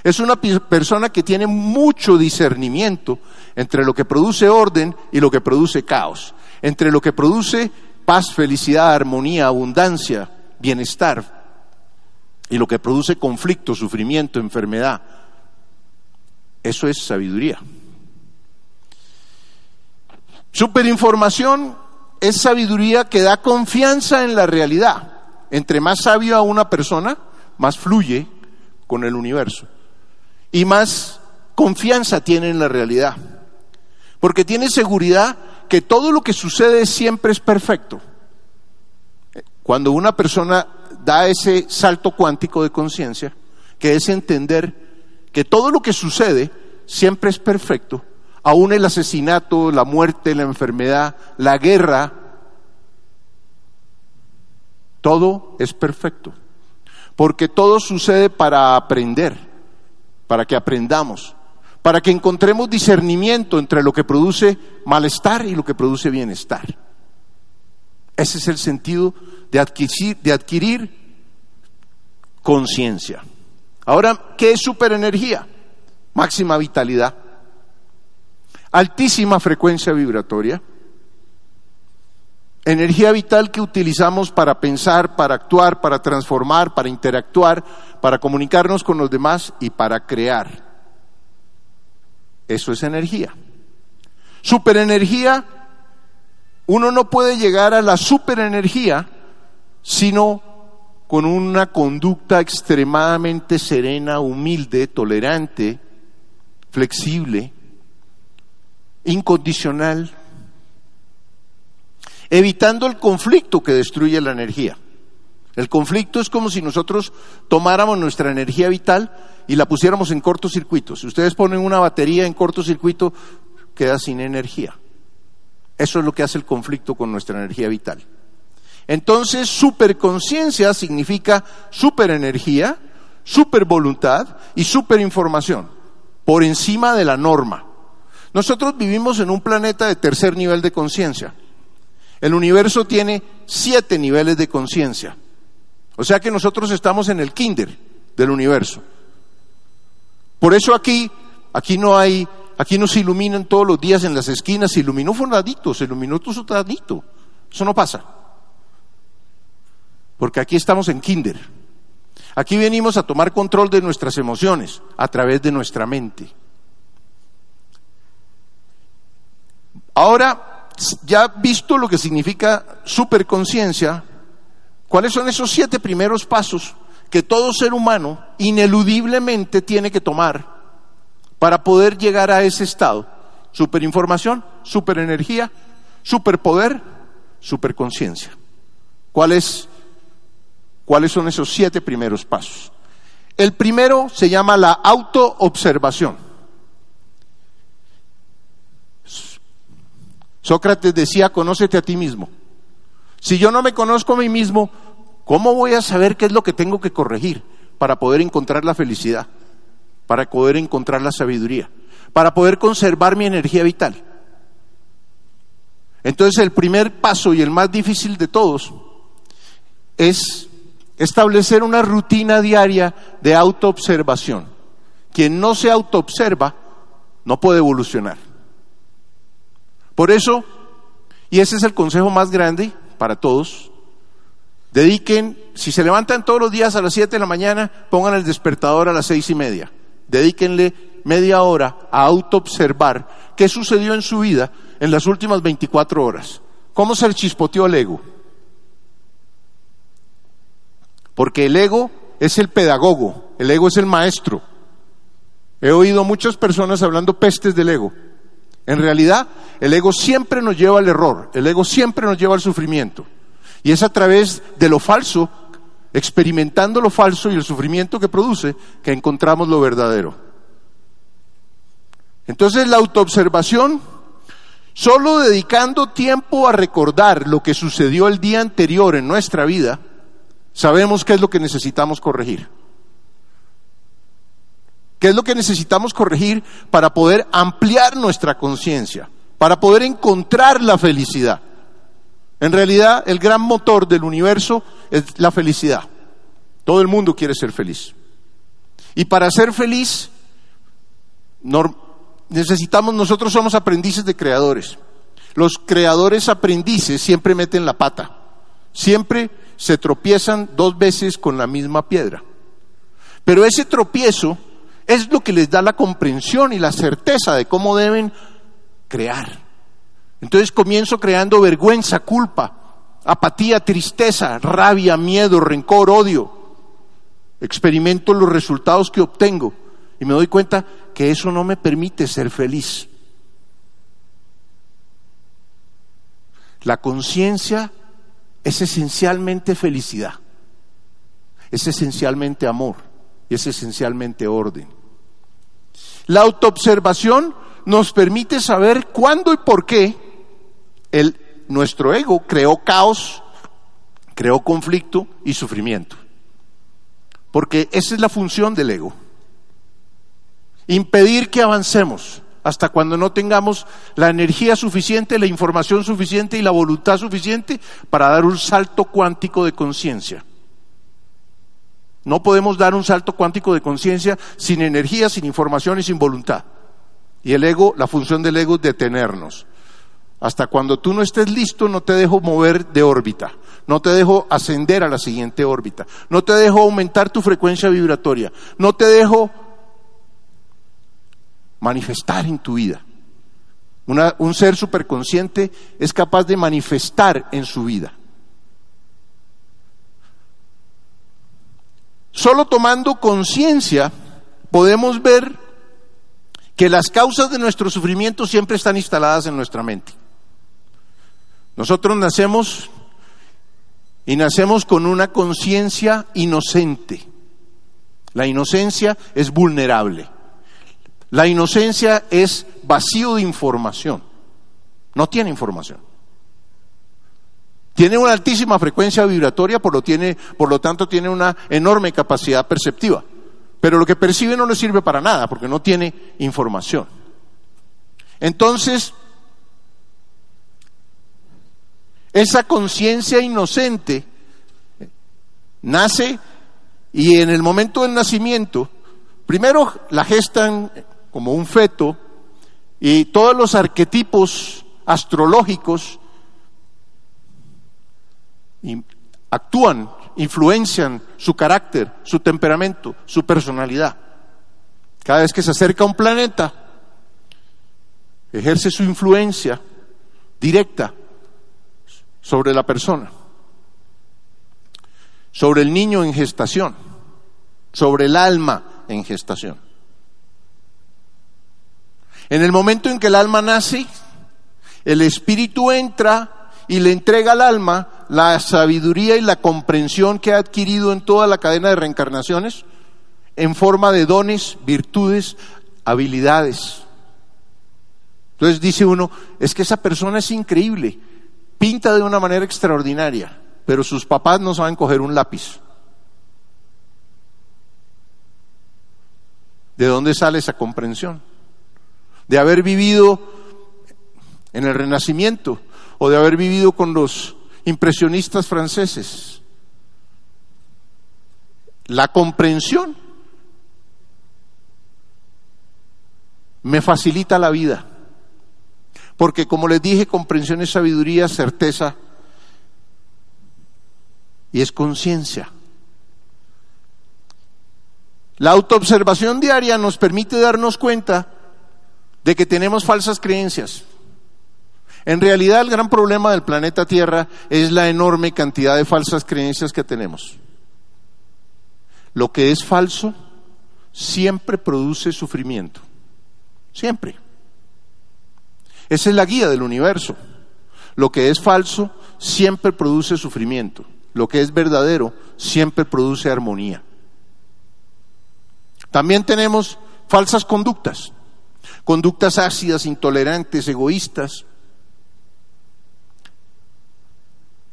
Es 0.04 0.20
una 0.20 0.36
persona 0.36 1.10
que 1.10 1.24
tiene 1.24 1.48
mucho 1.48 2.18
discernimiento 2.18 3.20
entre 3.56 3.86
lo 3.86 3.94
que 3.94 4.06
produce 4.06 4.50
orden 4.50 4.96
y 5.12 5.20
lo 5.20 5.30
que 5.30 5.42
produce 5.42 5.84
caos, 5.84 6.34
entre 6.62 6.92
lo 6.92 7.00
que 7.00 7.14
produce 7.14 7.72
paz, 8.06 8.34
felicidad, 8.34 8.94
armonía, 8.94 9.48
abundancia, 9.48 10.30
bienestar 10.60 11.44
y 12.50 12.58
lo 12.58 12.68
que 12.68 12.80
produce 12.80 13.16
conflicto, 13.16 13.74
sufrimiento, 13.74 14.40
enfermedad. 14.40 15.02
Eso 16.62 16.88
es 16.88 17.04
sabiduría. 17.04 17.60
Superinformación 20.52 21.76
es 22.22 22.40
sabiduría 22.40 23.06
que 23.06 23.22
da 23.22 23.42
confianza 23.42 24.24
en 24.24 24.36
la 24.36 24.46
realidad. 24.46 25.12
Entre 25.50 25.82
más 25.82 26.02
sabio 26.02 26.36
a 26.36 26.42
una 26.42 26.70
persona, 26.70 27.18
más 27.58 27.78
fluye 27.78 28.28
con 28.88 29.04
el 29.04 29.16
universo. 29.16 29.68
Y 30.52 30.66
más 30.66 31.20
confianza 31.56 32.24
tiene 32.24 32.50
en 32.50 32.60
la 32.60 32.68
realidad. 32.68 33.18
Porque 34.20 34.46
tiene 34.46 34.70
seguridad 34.70 35.36
que 35.68 35.82
todo 35.82 36.12
lo 36.12 36.22
que 36.22 36.34
sucede 36.34 36.86
siempre 36.86 37.32
es 37.32 37.40
perfecto. 37.40 38.02
Cuando 39.62 39.92
una 39.92 40.16
persona 40.16 40.68
da 41.04 41.28
ese 41.28 41.66
salto 41.70 42.12
cuántico 42.12 42.64
de 42.64 42.70
conciencia, 42.70 43.34
que 43.80 43.96
es 43.96 44.10
entender 44.10 45.24
que 45.32 45.46
todo 45.46 45.72
lo 45.72 45.82
que 45.82 45.94
sucede 45.94 46.52
siempre 46.86 47.30
es 47.30 47.40
perfecto, 47.40 48.04
aún 48.44 48.74
el 48.74 48.86
asesinato, 48.86 49.72
la 49.72 49.86
muerte, 49.86 50.36
la 50.36 50.44
enfermedad, 50.44 51.16
la 51.38 51.58
guerra, 51.58 52.14
todo 55.02 55.56
es 55.60 55.74
perfecto. 55.74 56.34
Porque 57.16 57.48
todo 57.48 57.80
sucede 57.80 58.30
para 58.30 58.76
aprender, 58.76 59.38
para 60.28 60.46
que 60.46 60.56
aprendamos, 60.56 61.36
para 61.84 62.02
que 62.02 62.10
encontremos 62.10 62.68
discernimiento 62.68 63.60
entre 63.60 63.84
lo 63.84 63.94
que 63.94 64.04
produce 64.04 64.58
malestar 64.86 65.46
y 65.46 65.54
lo 65.54 65.64
que 65.64 65.76
produce 65.76 66.10
bienestar. 66.10 66.76
Ese 68.18 68.40
es 68.40 68.48
el 68.48 68.58
sentido 68.58 69.14
de 69.52 69.60
adquirir, 69.60 70.18
de 70.18 70.34
adquirir 70.34 71.24
conciencia. 72.42 73.24
Ahora, 73.86 74.34
¿qué 74.36 74.54
es 74.54 74.62
superenergía? 74.62 75.48
Máxima 76.16 76.58
vitalidad 76.58 77.24
altísima 78.74 79.40
frecuencia 79.40 79.94
vibratoria, 79.94 80.62
energía 82.66 83.12
vital 83.12 83.52
que 83.52 83.62
utilizamos 83.62 84.32
para 84.32 84.60
pensar, 84.60 85.16
para 85.16 85.36
actuar, 85.36 85.80
para 85.80 86.02
transformar, 86.02 86.74
para 86.74 86.90
interactuar, 86.90 87.64
para 88.02 88.18
comunicarnos 88.18 88.84
con 88.84 88.98
los 88.98 89.12
demás 89.12 89.54
y 89.60 89.70
para 89.70 90.06
crear. 90.06 90.63
Eso 92.48 92.72
es 92.72 92.84
energía. 92.84 93.34
Superenergía, 94.42 95.46
uno 96.66 96.92
no 96.92 97.10
puede 97.10 97.38
llegar 97.38 97.74
a 97.74 97.82
la 97.82 97.98
superenergía 97.98 99.08
sino 99.84 100.42
con 101.08 101.26
una 101.26 101.68
conducta 101.68 102.40
extremadamente 102.40 103.60
serena, 103.60 104.20
humilde, 104.20 104.88
tolerante, 104.88 105.78
flexible, 106.72 107.54
incondicional, 109.04 110.10
evitando 112.30 112.88
el 112.88 112.98
conflicto 112.98 113.62
que 113.62 113.74
destruye 113.74 114.20
la 114.22 114.32
energía. 114.32 114.78
El 115.56 115.70
conflicto 115.70 116.20
es 116.20 116.32
como 116.32 116.50
si 116.50 116.64
nosotros 116.64 117.14
tomáramos 117.48 117.98
nuestra 118.00 118.32
energía 118.32 118.70
vital 118.70 119.12
y 119.48 119.56
la 119.56 119.68
pusiéramos 119.68 120.12
en 120.12 120.22
cortocircuito. 120.22 120.96
Si 120.96 121.08
ustedes 121.08 121.36
ponen 121.36 121.60
una 121.60 121.80
batería 121.80 122.26
en 122.26 122.34
cortocircuito, 122.34 123.14
queda 123.76 124.00
sin 124.00 124.20
energía. 124.20 124.78
Eso 125.78 126.00
es 126.00 126.06
lo 126.06 126.12
que 126.12 126.24
hace 126.24 126.38
el 126.38 126.46
conflicto 126.46 126.96
con 126.96 127.12
nuestra 127.12 127.38
energía 127.38 127.68
vital. 127.68 128.04
Entonces, 128.88 129.50
superconciencia 129.50 130.74
significa 130.74 131.44
superenergía, 131.70 132.78
supervoluntad 133.24 134.38
y 134.56 134.64
superinformación, 134.66 135.70
por 136.26 136.44
encima 136.44 136.94
de 136.96 137.06
la 137.06 137.18
norma. 137.18 137.66
Nosotros 138.34 138.78
vivimos 138.78 139.20
en 139.20 139.30
un 139.30 139.42
planeta 139.42 139.88
de 139.88 139.96
tercer 139.96 140.36
nivel 140.36 140.62
de 140.62 140.72
conciencia. 140.72 141.34
El 142.20 142.34
universo 142.34 142.86
tiene 142.86 143.22
siete 143.46 144.00
niveles 144.00 144.38
de 144.38 144.48
conciencia. 144.48 145.18
O 145.96 146.04
sea 146.04 146.20
que 146.20 146.32
nosotros 146.32 146.72
estamos 146.72 147.10
en 147.10 147.20
el 147.20 147.34
kinder 147.34 147.78
del 148.16 148.30
universo. 148.32 148.82
Por 150.44 150.54
eso 150.54 150.76
aquí, 150.76 151.10
aquí 151.54 151.78
no 151.78 151.98
hay, 151.98 152.28
aquí 152.58 152.78
no 152.78 152.86
se 152.86 153.00
iluminan 153.00 153.46
todos 153.46 153.66
los 153.66 153.80
días 153.80 154.04
en 154.04 154.14
las 154.14 154.28
esquinas, 154.28 154.74
se 154.74 154.82
iluminó 154.82 155.14
fonadito, 155.14 155.74
se 155.74 155.86
iluminó 155.86 156.20
sotadito. 156.22 157.02
Eso 157.50 157.64
no 157.64 157.74
pasa. 157.74 158.04
Porque 160.18 160.42
aquí 160.42 160.58
estamos 160.58 160.90
en 160.90 161.00
kinder. 161.00 161.40
Aquí 162.36 162.58
venimos 162.58 162.98
a 162.98 163.04
tomar 163.04 163.32
control 163.32 163.70
de 163.70 163.82
nuestras 163.82 164.18
emociones 164.18 164.82
a 164.98 165.08
través 165.08 165.42
de 165.42 165.54
nuestra 165.54 165.86
mente. 165.86 166.30
Ahora, 169.94 170.68
ya 171.06 171.30
visto 171.30 171.78
lo 171.78 171.88
que 171.88 171.98
significa 171.98 172.82
superconciencia, 172.84 174.04
¿Cuáles 174.90 175.14
son 175.14 175.30
esos 175.30 175.50
siete 175.50 175.80
primeros 175.80 176.26
pasos 176.26 176.76
que 177.14 177.22
todo 177.22 177.54
ser 177.54 177.76
humano 177.76 178.18
ineludiblemente 178.40 179.62
tiene 179.62 179.92
que 179.92 180.02
tomar 180.02 180.48
para 181.38 181.64
poder 181.64 181.96
llegar 181.96 182.32
a 182.32 182.42
ese 182.42 182.64
estado? 182.64 183.08
Superinformación, 183.52 184.44
superenergía, 184.64 185.52
superpoder, 186.02 186.82
superconciencia. 187.40 188.36
¿Cuáles, 189.12 189.70
¿Cuáles 190.86 191.12
son 191.12 191.28
esos 191.28 191.54
siete 191.54 191.82
primeros 191.82 192.26
pasos? 192.26 192.72
El 193.38 193.54
primero 193.54 194.10
se 194.10 194.28
llama 194.28 194.58
la 194.58 194.72
autoobservación. 194.72 196.18
Sócrates 200.42 200.96
decía, 200.96 201.32
conócete 201.32 201.78
a 201.78 201.84
ti 201.84 201.96
mismo. 201.96 202.28
Si 203.20 203.38
yo 203.38 203.52
no 203.52 203.62
me 203.62 203.76
conozco 203.76 204.14
a 204.14 204.18
mí 204.18 204.30
mismo, 204.30 204.72
¿cómo 205.26 205.54
voy 205.54 205.74
a 205.74 205.82
saber 205.82 206.18
qué 206.18 206.26
es 206.26 206.32
lo 206.32 206.44
que 206.44 206.54
tengo 206.54 206.80
que 206.80 206.92
corregir 206.92 207.44
para 207.78 208.00
poder 208.00 208.22
encontrar 208.22 208.66
la 208.66 208.76
felicidad, 208.76 209.28
para 210.08 210.30
poder 210.30 210.58
encontrar 210.58 211.02
la 211.02 211.12
sabiduría, 211.12 211.70
para 212.12 212.34
poder 212.34 212.58
conservar 212.58 213.16
mi 213.16 213.26
energía 213.26 213.64
vital? 213.64 213.96
Entonces 216.04 216.44
el 216.44 216.52
primer 216.52 217.00
paso 217.00 217.34
y 217.34 217.42
el 217.42 217.50
más 217.50 217.72
difícil 217.72 218.18
de 218.18 218.28
todos 218.28 218.74
es 219.98 220.50
establecer 220.98 221.64
una 221.64 221.82
rutina 221.82 222.42
diaria 222.42 222.94
de 223.22 223.36
autoobservación. 223.36 224.48
Quien 225.12 225.40
no 225.40 225.56
se 225.56 225.72
autoobserva 225.72 226.56
no 227.24 227.40
puede 227.40 227.60
evolucionar. 227.60 228.18
Por 229.96 230.12
eso, 230.12 230.44
y 231.30 231.40
ese 231.40 231.56
es 231.56 231.64
el 231.64 231.74
consejo 231.74 232.10
más 232.10 232.32
grande 232.32 232.74
para 232.98 233.16
todos, 233.16 233.72
dediquen, 234.74 235.38
si 235.54 235.72
se 235.72 235.84
levantan 235.84 236.26
todos 236.26 236.40
los 236.40 236.52
días 236.52 236.76
a 236.76 236.82
las 236.82 236.94
7 236.94 237.12
de 237.12 237.20
la 237.20 237.26
mañana, 237.26 237.72
pongan 237.90 238.16
el 238.16 238.24
despertador 238.24 238.90
a 238.90 238.94
las 238.94 239.06
seis 239.06 239.30
y 239.30 239.36
media. 239.36 239.72
Dedíquenle 240.08 240.74
media 241.04 241.44
hora 241.44 241.78
a 241.92 242.04
autoobservar 242.04 243.08
qué 243.38 243.48
sucedió 243.48 243.94
en 243.94 244.02
su 244.02 244.20
vida 244.20 244.52
en 244.80 244.92
las 244.92 245.06
últimas 245.06 245.42
24 245.42 246.04
horas. 246.04 246.42
¿Cómo 246.74 246.96
se 246.96 247.14
chispoteó 247.14 247.68
el 247.68 247.76
ego? 247.76 248.02
Porque 251.14 251.46
el 251.46 251.56
ego 251.56 251.92
es 252.20 252.40
el 252.40 252.50
pedagogo, 252.50 253.36
el 253.38 253.52
ego 253.52 253.68
es 253.68 253.78
el 253.78 253.86
maestro. 253.86 254.42
He 255.62 255.72
oído 255.72 256.04
muchas 256.04 256.36
personas 256.36 256.82
hablando 256.82 257.20
pestes 257.20 257.54
del 257.54 257.70
ego. 257.70 257.94
En 258.66 258.80
realidad, 258.80 259.28
el 259.60 259.74
ego 259.74 259.94
siempre 259.94 260.42
nos 260.42 260.58
lleva 260.58 260.80
al 260.80 260.88
error, 260.88 261.30
el 261.34 261.46
ego 261.46 261.64
siempre 261.64 262.08
nos 262.08 262.18
lleva 262.18 262.34
al 262.34 262.42
sufrimiento. 262.42 263.06
Y 263.64 263.72
es 263.72 263.82
a 263.82 263.90
través 263.90 264.44
de 264.60 264.68
lo 264.68 264.78
falso, 264.78 265.30
experimentando 265.94 266.82
lo 266.82 266.90
falso 266.90 267.32
y 267.32 267.36
el 267.36 267.44
sufrimiento 267.44 268.00
que 268.00 268.10
produce, 268.10 268.56
que 268.84 268.92
encontramos 268.92 269.48
lo 269.48 269.62
verdadero. 269.62 270.16
Entonces 272.28 272.68
la 272.68 272.78
autoobservación, 272.78 273.82
solo 274.74 275.20
dedicando 275.20 275.90
tiempo 275.90 276.48
a 276.48 276.52
recordar 276.52 277.28
lo 277.28 277.42
que 277.42 277.54
sucedió 277.54 278.08
el 278.08 278.20
día 278.20 278.42
anterior 278.42 278.96
en 278.96 279.08
nuestra 279.08 279.46
vida, 279.46 279.80
sabemos 280.52 281.06
qué 281.06 281.14
es 281.14 281.22
lo 281.22 281.30
que 281.30 281.40
necesitamos 281.40 282.02
corregir. 282.02 282.50
¿Qué 285.00 285.10
es 285.10 285.16
lo 285.16 285.24
que 285.24 285.36
necesitamos 285.36 285.94
corregir 285.94 286.44
para 286.72 286.94
poder 286.94 287.28
ampliar 287.32 287.98
nuestra 287.98 288.38
conciencia, 288.38 289.10
para 289.38 289.60
poder 289.60 289.84
encontrar 289.84 290.62
la 290.62 290.78
felicidad? 290.78 291.42
En 292.44 292.52
realidad, 292.52 293.06
el 293.08 293.20
gran 293.20 293.40
motor 293.40 293.88
del 293.88 294.04
universo 294.04 294.64
es 294.92 295.18
la 295.18 295.32
felicidad. 295.32 295.84
Todo 296.66 296.82
el 296.82 296.90
mundo 296.90 297.16
quiere 297.16 297.34
ser 297.34 297.54
feliz. 297.54 297.96
Y 298.96 299.06
para 299.06 299.32
ser 299.32 299.54
feliz, 299.54 300.10
necesitamos, 302.28 302.94
nosotros 302.94 303.32
somos 303.32 303.56
aprendices 303.56 304.04
de 304.04 304.18
creadores. 304.18 304.78
Los 305.36 305.54
creadores 305.58 306.28
aprendices 306.28 307.02
siempre 307.02 307.34
meten 307.34 307.66
la 307.66 307.78
pata. 307.78 308.18
Siempre 308.74 309.30
se 309.56 309.78
tropiezan 309.78 310.50
dos 310.54 310.78
veces 310.78 311.18
con 311.18 311.38
la 311.38 311.48
misma 311.48 311.88
piedra. 311.88 312.26
Pero 313.24 313.46
ese 313.46 313.64
tropiezo 313.64 314.38
es 314.86 315.10
lo 315.10 315.22
que 315.22 315.32
les 315.32 315.50
da 315.50 315.62
la 315.62 315.78
comprensión 315.78 316.52
y 316.52 316.60
la 316.60 316.74
certeza 316.74 317.36
de 317.36 317.46
cómo 317.46 317.78
deben 317.78 318.12
crear. 318.90 319.43
Entonces 320.24 320.54
comienzo 320.54 321.02
creando 321.02 321.42
vergüenza, 321.42 322.00
culpa, 322.00 322.54
apatía, 323.04 323.60
tristeza, 323.60 324.40
rabia, 324.40 324.96
miedo, 324.96 325.42
rencor, 325.42 325.90
odio. 325.90 326.32
Experimento 327.42 328.14
los 328.14 328.30
resultados 328.30 328.90
que 328.90 329.02
obtengo 329.02 329.54
y 330.00 330.06
me 330.06 330.14
doy 330.14 330.28
cuenta 330.28 330.66
que 330.94 331.12
eso 331.12 331.30
no 331.30 331.44
me 331.44 331.58
permite 331.58 332.08
ser 332.08 332.30
feliz. 332.30 332.88
La 336.62 336.78
conciencia 336.80 337.70
es 338.46 338.62
esencialmente 338.62 339.56
felicidad, 339.56 340.14
es 341.52 341.68
esencialmente 341.68 342.48
amor 342.48 342.78
y 343.28 343.36
es 343.36 343.46
esencialmente 343.46 344.26
orden. 344.26 344.70
La 346.06 346.22
autoobservación 346.22 347.36
nos 347.66 347.92
permite 347.92 348.40
saber 348.40 348.88
cuándo 348.88 349.34
y 349.34 349.38
por 349.38 349.66
qué 349.66 350.03
el, 350.94 351.20
nuestro 351.50 351.94
ego 351.94 352.22
creó 352.22 352.58
caos, 352.64 353.22
creó 354.16 354.40
conflicto 354.40 355.08
y 355.26 355.34
sufrimiento. 355.34 355.98
Porque 357.32 357.68
esa 357.72 357.96
es 357.96 358.00
la 358.00 358.10
función 358.10 358.54
del 358.54 358.70
ego. 358.70 358.94
Impedir 360.68 361.30
que 361.30 361.42
avancemos 361.42 362.22
hasta 362.44 362.70
cuando 362.70 362.96
no 362.96 363.12
tengamos 363.12 363.66
la 363.96 364.10
energía 364.10 364.56
suficiente, 364.56 365.18
la 365.18 365.26
información 365.26 365.84
suficiente 365.84 366.38
y 366.38 366.42
la 366.42 366.52
voluntad 366.52 366.98
suficiente 366.98 367.60
para 367.90 368.10
dar 368.10 368.24
un 368.24 368.38
salto 368.38 368.86
cuántico 368.86 369.46
de 369.46 369.54
conciencia. 369.54 370.24
No 372.06 372.22
podemos 372.22 372.58
dar 372.58 372.76
un 372.76 372.84
salto 372.84 373.14
cuántico 373.14 373.54
de 373.54 373.62
conciencia 373.62 374.18
sin 374.38 374.62
energía, 374.62 375.10
sin 375.10 375.26
información 375.26 375.80
y 375.80 375.84
sin 375.84 375.98
voluntad. 375.98 376.44
Y 377.24 377.34
el 377.34 377.44
ego, 377.46 377.74
la 377.78 377.88
función 377.88 378.22
del 378.22 378.38
ego 378.38 378.56
es 378.56 378.62
detenernos. 378.62 379.48
Hasta 380.24 380.48
cuando 380.48 380.80
tú 380.80 380.94
no 380.94 381.02
estés 381.02 381.30
listo, 381.30 381.68
no 381.68 381.84
te 381.84 381.92
dejo 381.92 382.22
mover 382.22 382.68
de 382.68 382.82
órbita, 382.82 383.34
no 383.68 383.82
te 383.82 383.90
dejo 383.90 384.26
ascender 384.30 384.82
a 384.82 384.88
la 384.88 384.98
siguiente 384.98 385.44
órbita, 385.44 385.86
no 386.08 386.24
te 386.24 386.32
dejo 386.32 386.62
aumentar 386.62 387.10
tu 387.10 387.22
frecuencia 387.22 387.68
vibratoria, 387.68 388.32
no 388.58 388.72
te 388.72 388.86
dejo 388.86 389.30
manifestar 391.60 392.26
en 392.26 392.40
tu 392.40 392.54
vida. 392.54 392.86
un 393.86 394.34
ser 394.34 394.56
superconsciente 394.56 395.52
es 395.78 395.92
capaz 395.92 396.24
de 396.24 396.38
manifestar 396.38 397.28
en 397.34 397.44
su 397.44 397.66
vida. 397.66 397.92
Solo 402.14 402.46
tomando 402.46 402.98
conciencia 402.98 403.92
podemos 404.50 405.04
ver 405.04 405.38
que 406.56 406.70
las 406.70 406.88
causas 406.88 407.30
de 407.30 407.40
nuestro 407.40 407.70
sufrimiento 407.70 408.26
siempre 408.26 408.56
están 408.56 408.78
instaladas 408.78 409.26
en 409.26 409.36
nuestra 409.36 409.62
mente. 409.62 410.02
Nosotros 411.56 411.96
nacemos 411.98 412.70
y 414.06 414.16
nacemos 414.16 414.66
con 414.66 414.86
una 414.86 415.10
conciencia 415.10 416.08
inocente. 416.14 417.08
La 418.14 418.28
inocencia 418.28 418.98
es 419.16 419.32
vulnerable. 419.32 420.10
La 421.12 421.28
inocencia 421.28 422.06
es 422.10 422.46
vacío 422.64 423.16
de 423.16 423.22
información. 423.22 424.04
No 424.96 425.08
tiene 425.08 425.30
información. 425.30 425.80
Tiene 427.74 427.98
una 427.98 428.12
altísima 428.14 428.60
frecuencia 428.60 429.06
vibratoria, 429.06 429.60
por 429.60 429.74
lo, 429.74 429.82
tiene, 429.82 430.16
por 430.38 430.50
lo 430.50 430.60
tanto 430.60 430.88
tiene 430.88 431.10
una 431.10 431.36
enorme 431.50 431.92
capacidad 431.92 432.48
perceptiva. 432.48 433.04
Pero 433.60 433.80
lo 433.80 433.86
que 433.86 433.96
percibe 433.96 434.38
no 434.38 434.46
le 434.46 434.56
sirve 434.56 434.82
para 434.82 435.02
nada, 435.02 435.28
porque 435.28 435.48
no 435.48 435.62
tiene 435.62 436.14
información. 436.20 436.86
Entonces, 438.20 438.94
esa 442.14 442.44
conciencia 442.44 443.20
inocente 443.20 444.06
nace 445.64 446.20
y 446.94 447.20
en 447.20 447.32
el 447.32 447.42
momento 447.42 447.82
del 447.82 447.96
nacimiento, 447.96 448.70
primero 449.26 449.74
la 449.90 450.06
gestan 450.06 450.72
como 451.12 451.34
un 451.34 451.48
feto, 451.48 451.98
y 452.80 453.06
todos 453.06 453.36
los 453.36 453.56
arquetipos 453.56 454.66
astrológicos 454.86 456.00
actúan, 459.30 459.90
influencian 460.18 461.02
su 461.18 461.34
carácter, 461.34 461.92
su 462.04 462.20
temperamento, 462.20 462.96
su 463.06 463.26
personalidad. 463.26 463.98
Cada 465.04 465.22
vez 465.22 465.34
que 465.34 465.42
se 465.42 465.52
acerca 465.52 465.84
a 465.84 465.88
un 465.88 465.96
planeta, 465.96 466.54
ejerce 468.32 468.70
su 468.70 468.84
influencia 468.84 469.60
directa 470.40 470.94
sobre 472.24 472.54
la 472.54 472.64
persona. 472.64 473.12
sobre 475.36 475.64
el 475.64 475.74
niño 475.74 476.04
en 476.04 476.14
gestación, 476.14 476.76
sobre 477.72 478.06
el 478.06 478.16
alma 478.16 478.86
en 478.88 479.04
gestación. 479.04 479.58
En 482.30 482.44
el 482.44 482.52
momento 482.52 482.88
en 482.88 483.00
que 483.00 483.08
el 483.08 483.16
alma 483.16 483.42
nace, 483.42 483.88
el 484.86 485.02
espíritu 485.02 485.72
entra 485.72 486.52
y 486.68 486.80
le 486.80 486.92
entrega 486.92 487.32
al 487.32 487.42
alma 487.42 488.06
la 488.10 488.40
sabiduría 488.40 489.18
y 489.18 489.22
la 489.22 489.38
comprensión 489.38 490.20
que 490.20 490.34
ha 490.34 490.38
adquirido 490.38 490.94
en 490.94 491.02
toda 491.02 491.26
la 491.26 491.40
cadena 491.40 491.70
de 491.70 491.78
reencarnaciones 491.78 492.64
en 493.36 493.56
forma 493.56 493.92
de 493.92 494.06
dones, 494.06 494.60
virtudes, 494.68 495.36
habilidades. 495.84 496.84
Entonces 498.34 498.62
dice 498.62 498.86
uno, 498.86 499.10
es 499.40 499.56
que 499.56 499.64
esa 499.64 499.78
persona 499.78 500.20
es 500.20 500.30
increíble, 500.30 501.00
pinta 501.64 501.96
de 501.96 502.02
una 502.02 502.20
manera 502.20 502.44
extraordinaria, 502.44 503.42
pero 503.66 503.86
sus 503.86 504.06
papás 504.06 504.42
no 504.42 504.54
saben 504.54 504.76
coger 504.76 505.00
un 505.00 505.16
lápiz. 505.16 505.62
¿De 509.78 509.86
dónde 509.86 510.14
sale 510.14 510.40
esa 510.40 510.58
comprensión? 510.58 511.22
De 512.28 512.38
haber 512.38 512.64
vivido 512.64 513.18
en 514.52 514.66
el 514.66 514.74
Renacimiento 514.74 515.62
o 516.00 516.10
de 516.10 516.18
haber 516.18 516.36
vivido 516.36 516.74
con 516.74 516.94
los 516.94 517.38
impresionistas 517.64 518.46
franceses. 518.46 519.42
La 521.86 522.10
comprensión 522.10 522.98
me 526.64 526.82
facilita 526.82 527.40
la 527.40 527.52
vida. 527.52 527.93
Porque 529.18 529.48
como 529.48 529.68
les 529.68 529.82
dije, 529.82 530.06
comprensión 530.06 530.62
es 530.62 530.72
sabiduría, 530.72 531.28
certeza 531.28 531.96
y 534.52 534.62
es 534.62 534.72
conciencia. 534.72 535.50
La 538.38 538.52
autoobservación 538.52 539.40
diaria 539.40 539.78
nos 539.78 539.98
permite 539.98 540.40
darnos 540.40 540.78
cuenta 540.78 541.28
de 542.24 542.36
que 542.36 542.46
tenemos 542.46 542.86
falsas 542.86 543.20
creencias. 543.20 543.84
En 545.06 545.20
realidad 545.20 545.62
el 545.62 545.70
gran 545.70 545.90
problema 545.90 546.32
del 546.32 546.44
planeta 546.44 546.86
Tierra 546.86 547.28
es 547.50 547.72
la 547.72 547.90
enorme 547.90 548.32
cantidad 548.32 548.78
de 548.78 548.86
falsas 548.86 549.26
creencias 549.26 549.74
que 549.74 549.84
tenemos. 549.84 550.38
Lo 552.14 552.32
que 552.32 552.52
es 552.52 552.64
falso 552.64 553.14
siempre 553.92 554.58
produce 554.58 555.12
sufrimiento. 555.12 555.82
Siempre. 556.72 557.23
Esa 558.90 559.10
es 559.10 559.16
la 559.16 559.26
guía 559.26 559.50
del 559.50 559.62
universo. 559.62 560.16
Lo 560.96 561.12
que 561.12 561.30
es 561.30 561.40
falso 561.40 561.92
siempre 562.18 562.72
produce 562.72 563.18
sufrimiento. 563.18 563.86
Lo 564.14 564.28
que 564.28 564.42
es 564.42 564.54
verdadero 564.54 565.14
siempre 565.38 565.86
produce 565.86 566.30
armonía. 566.30 566.84
También 568.92 569.24
tenemos 569.24 569.80
falsas 570.08 570.46
conductas. 570.46 571.14
Conductas 571.84 572.38
ácidas, 572.38 572.86
intolerantes, 572.86 573.68
egoístas, 573.68 574.46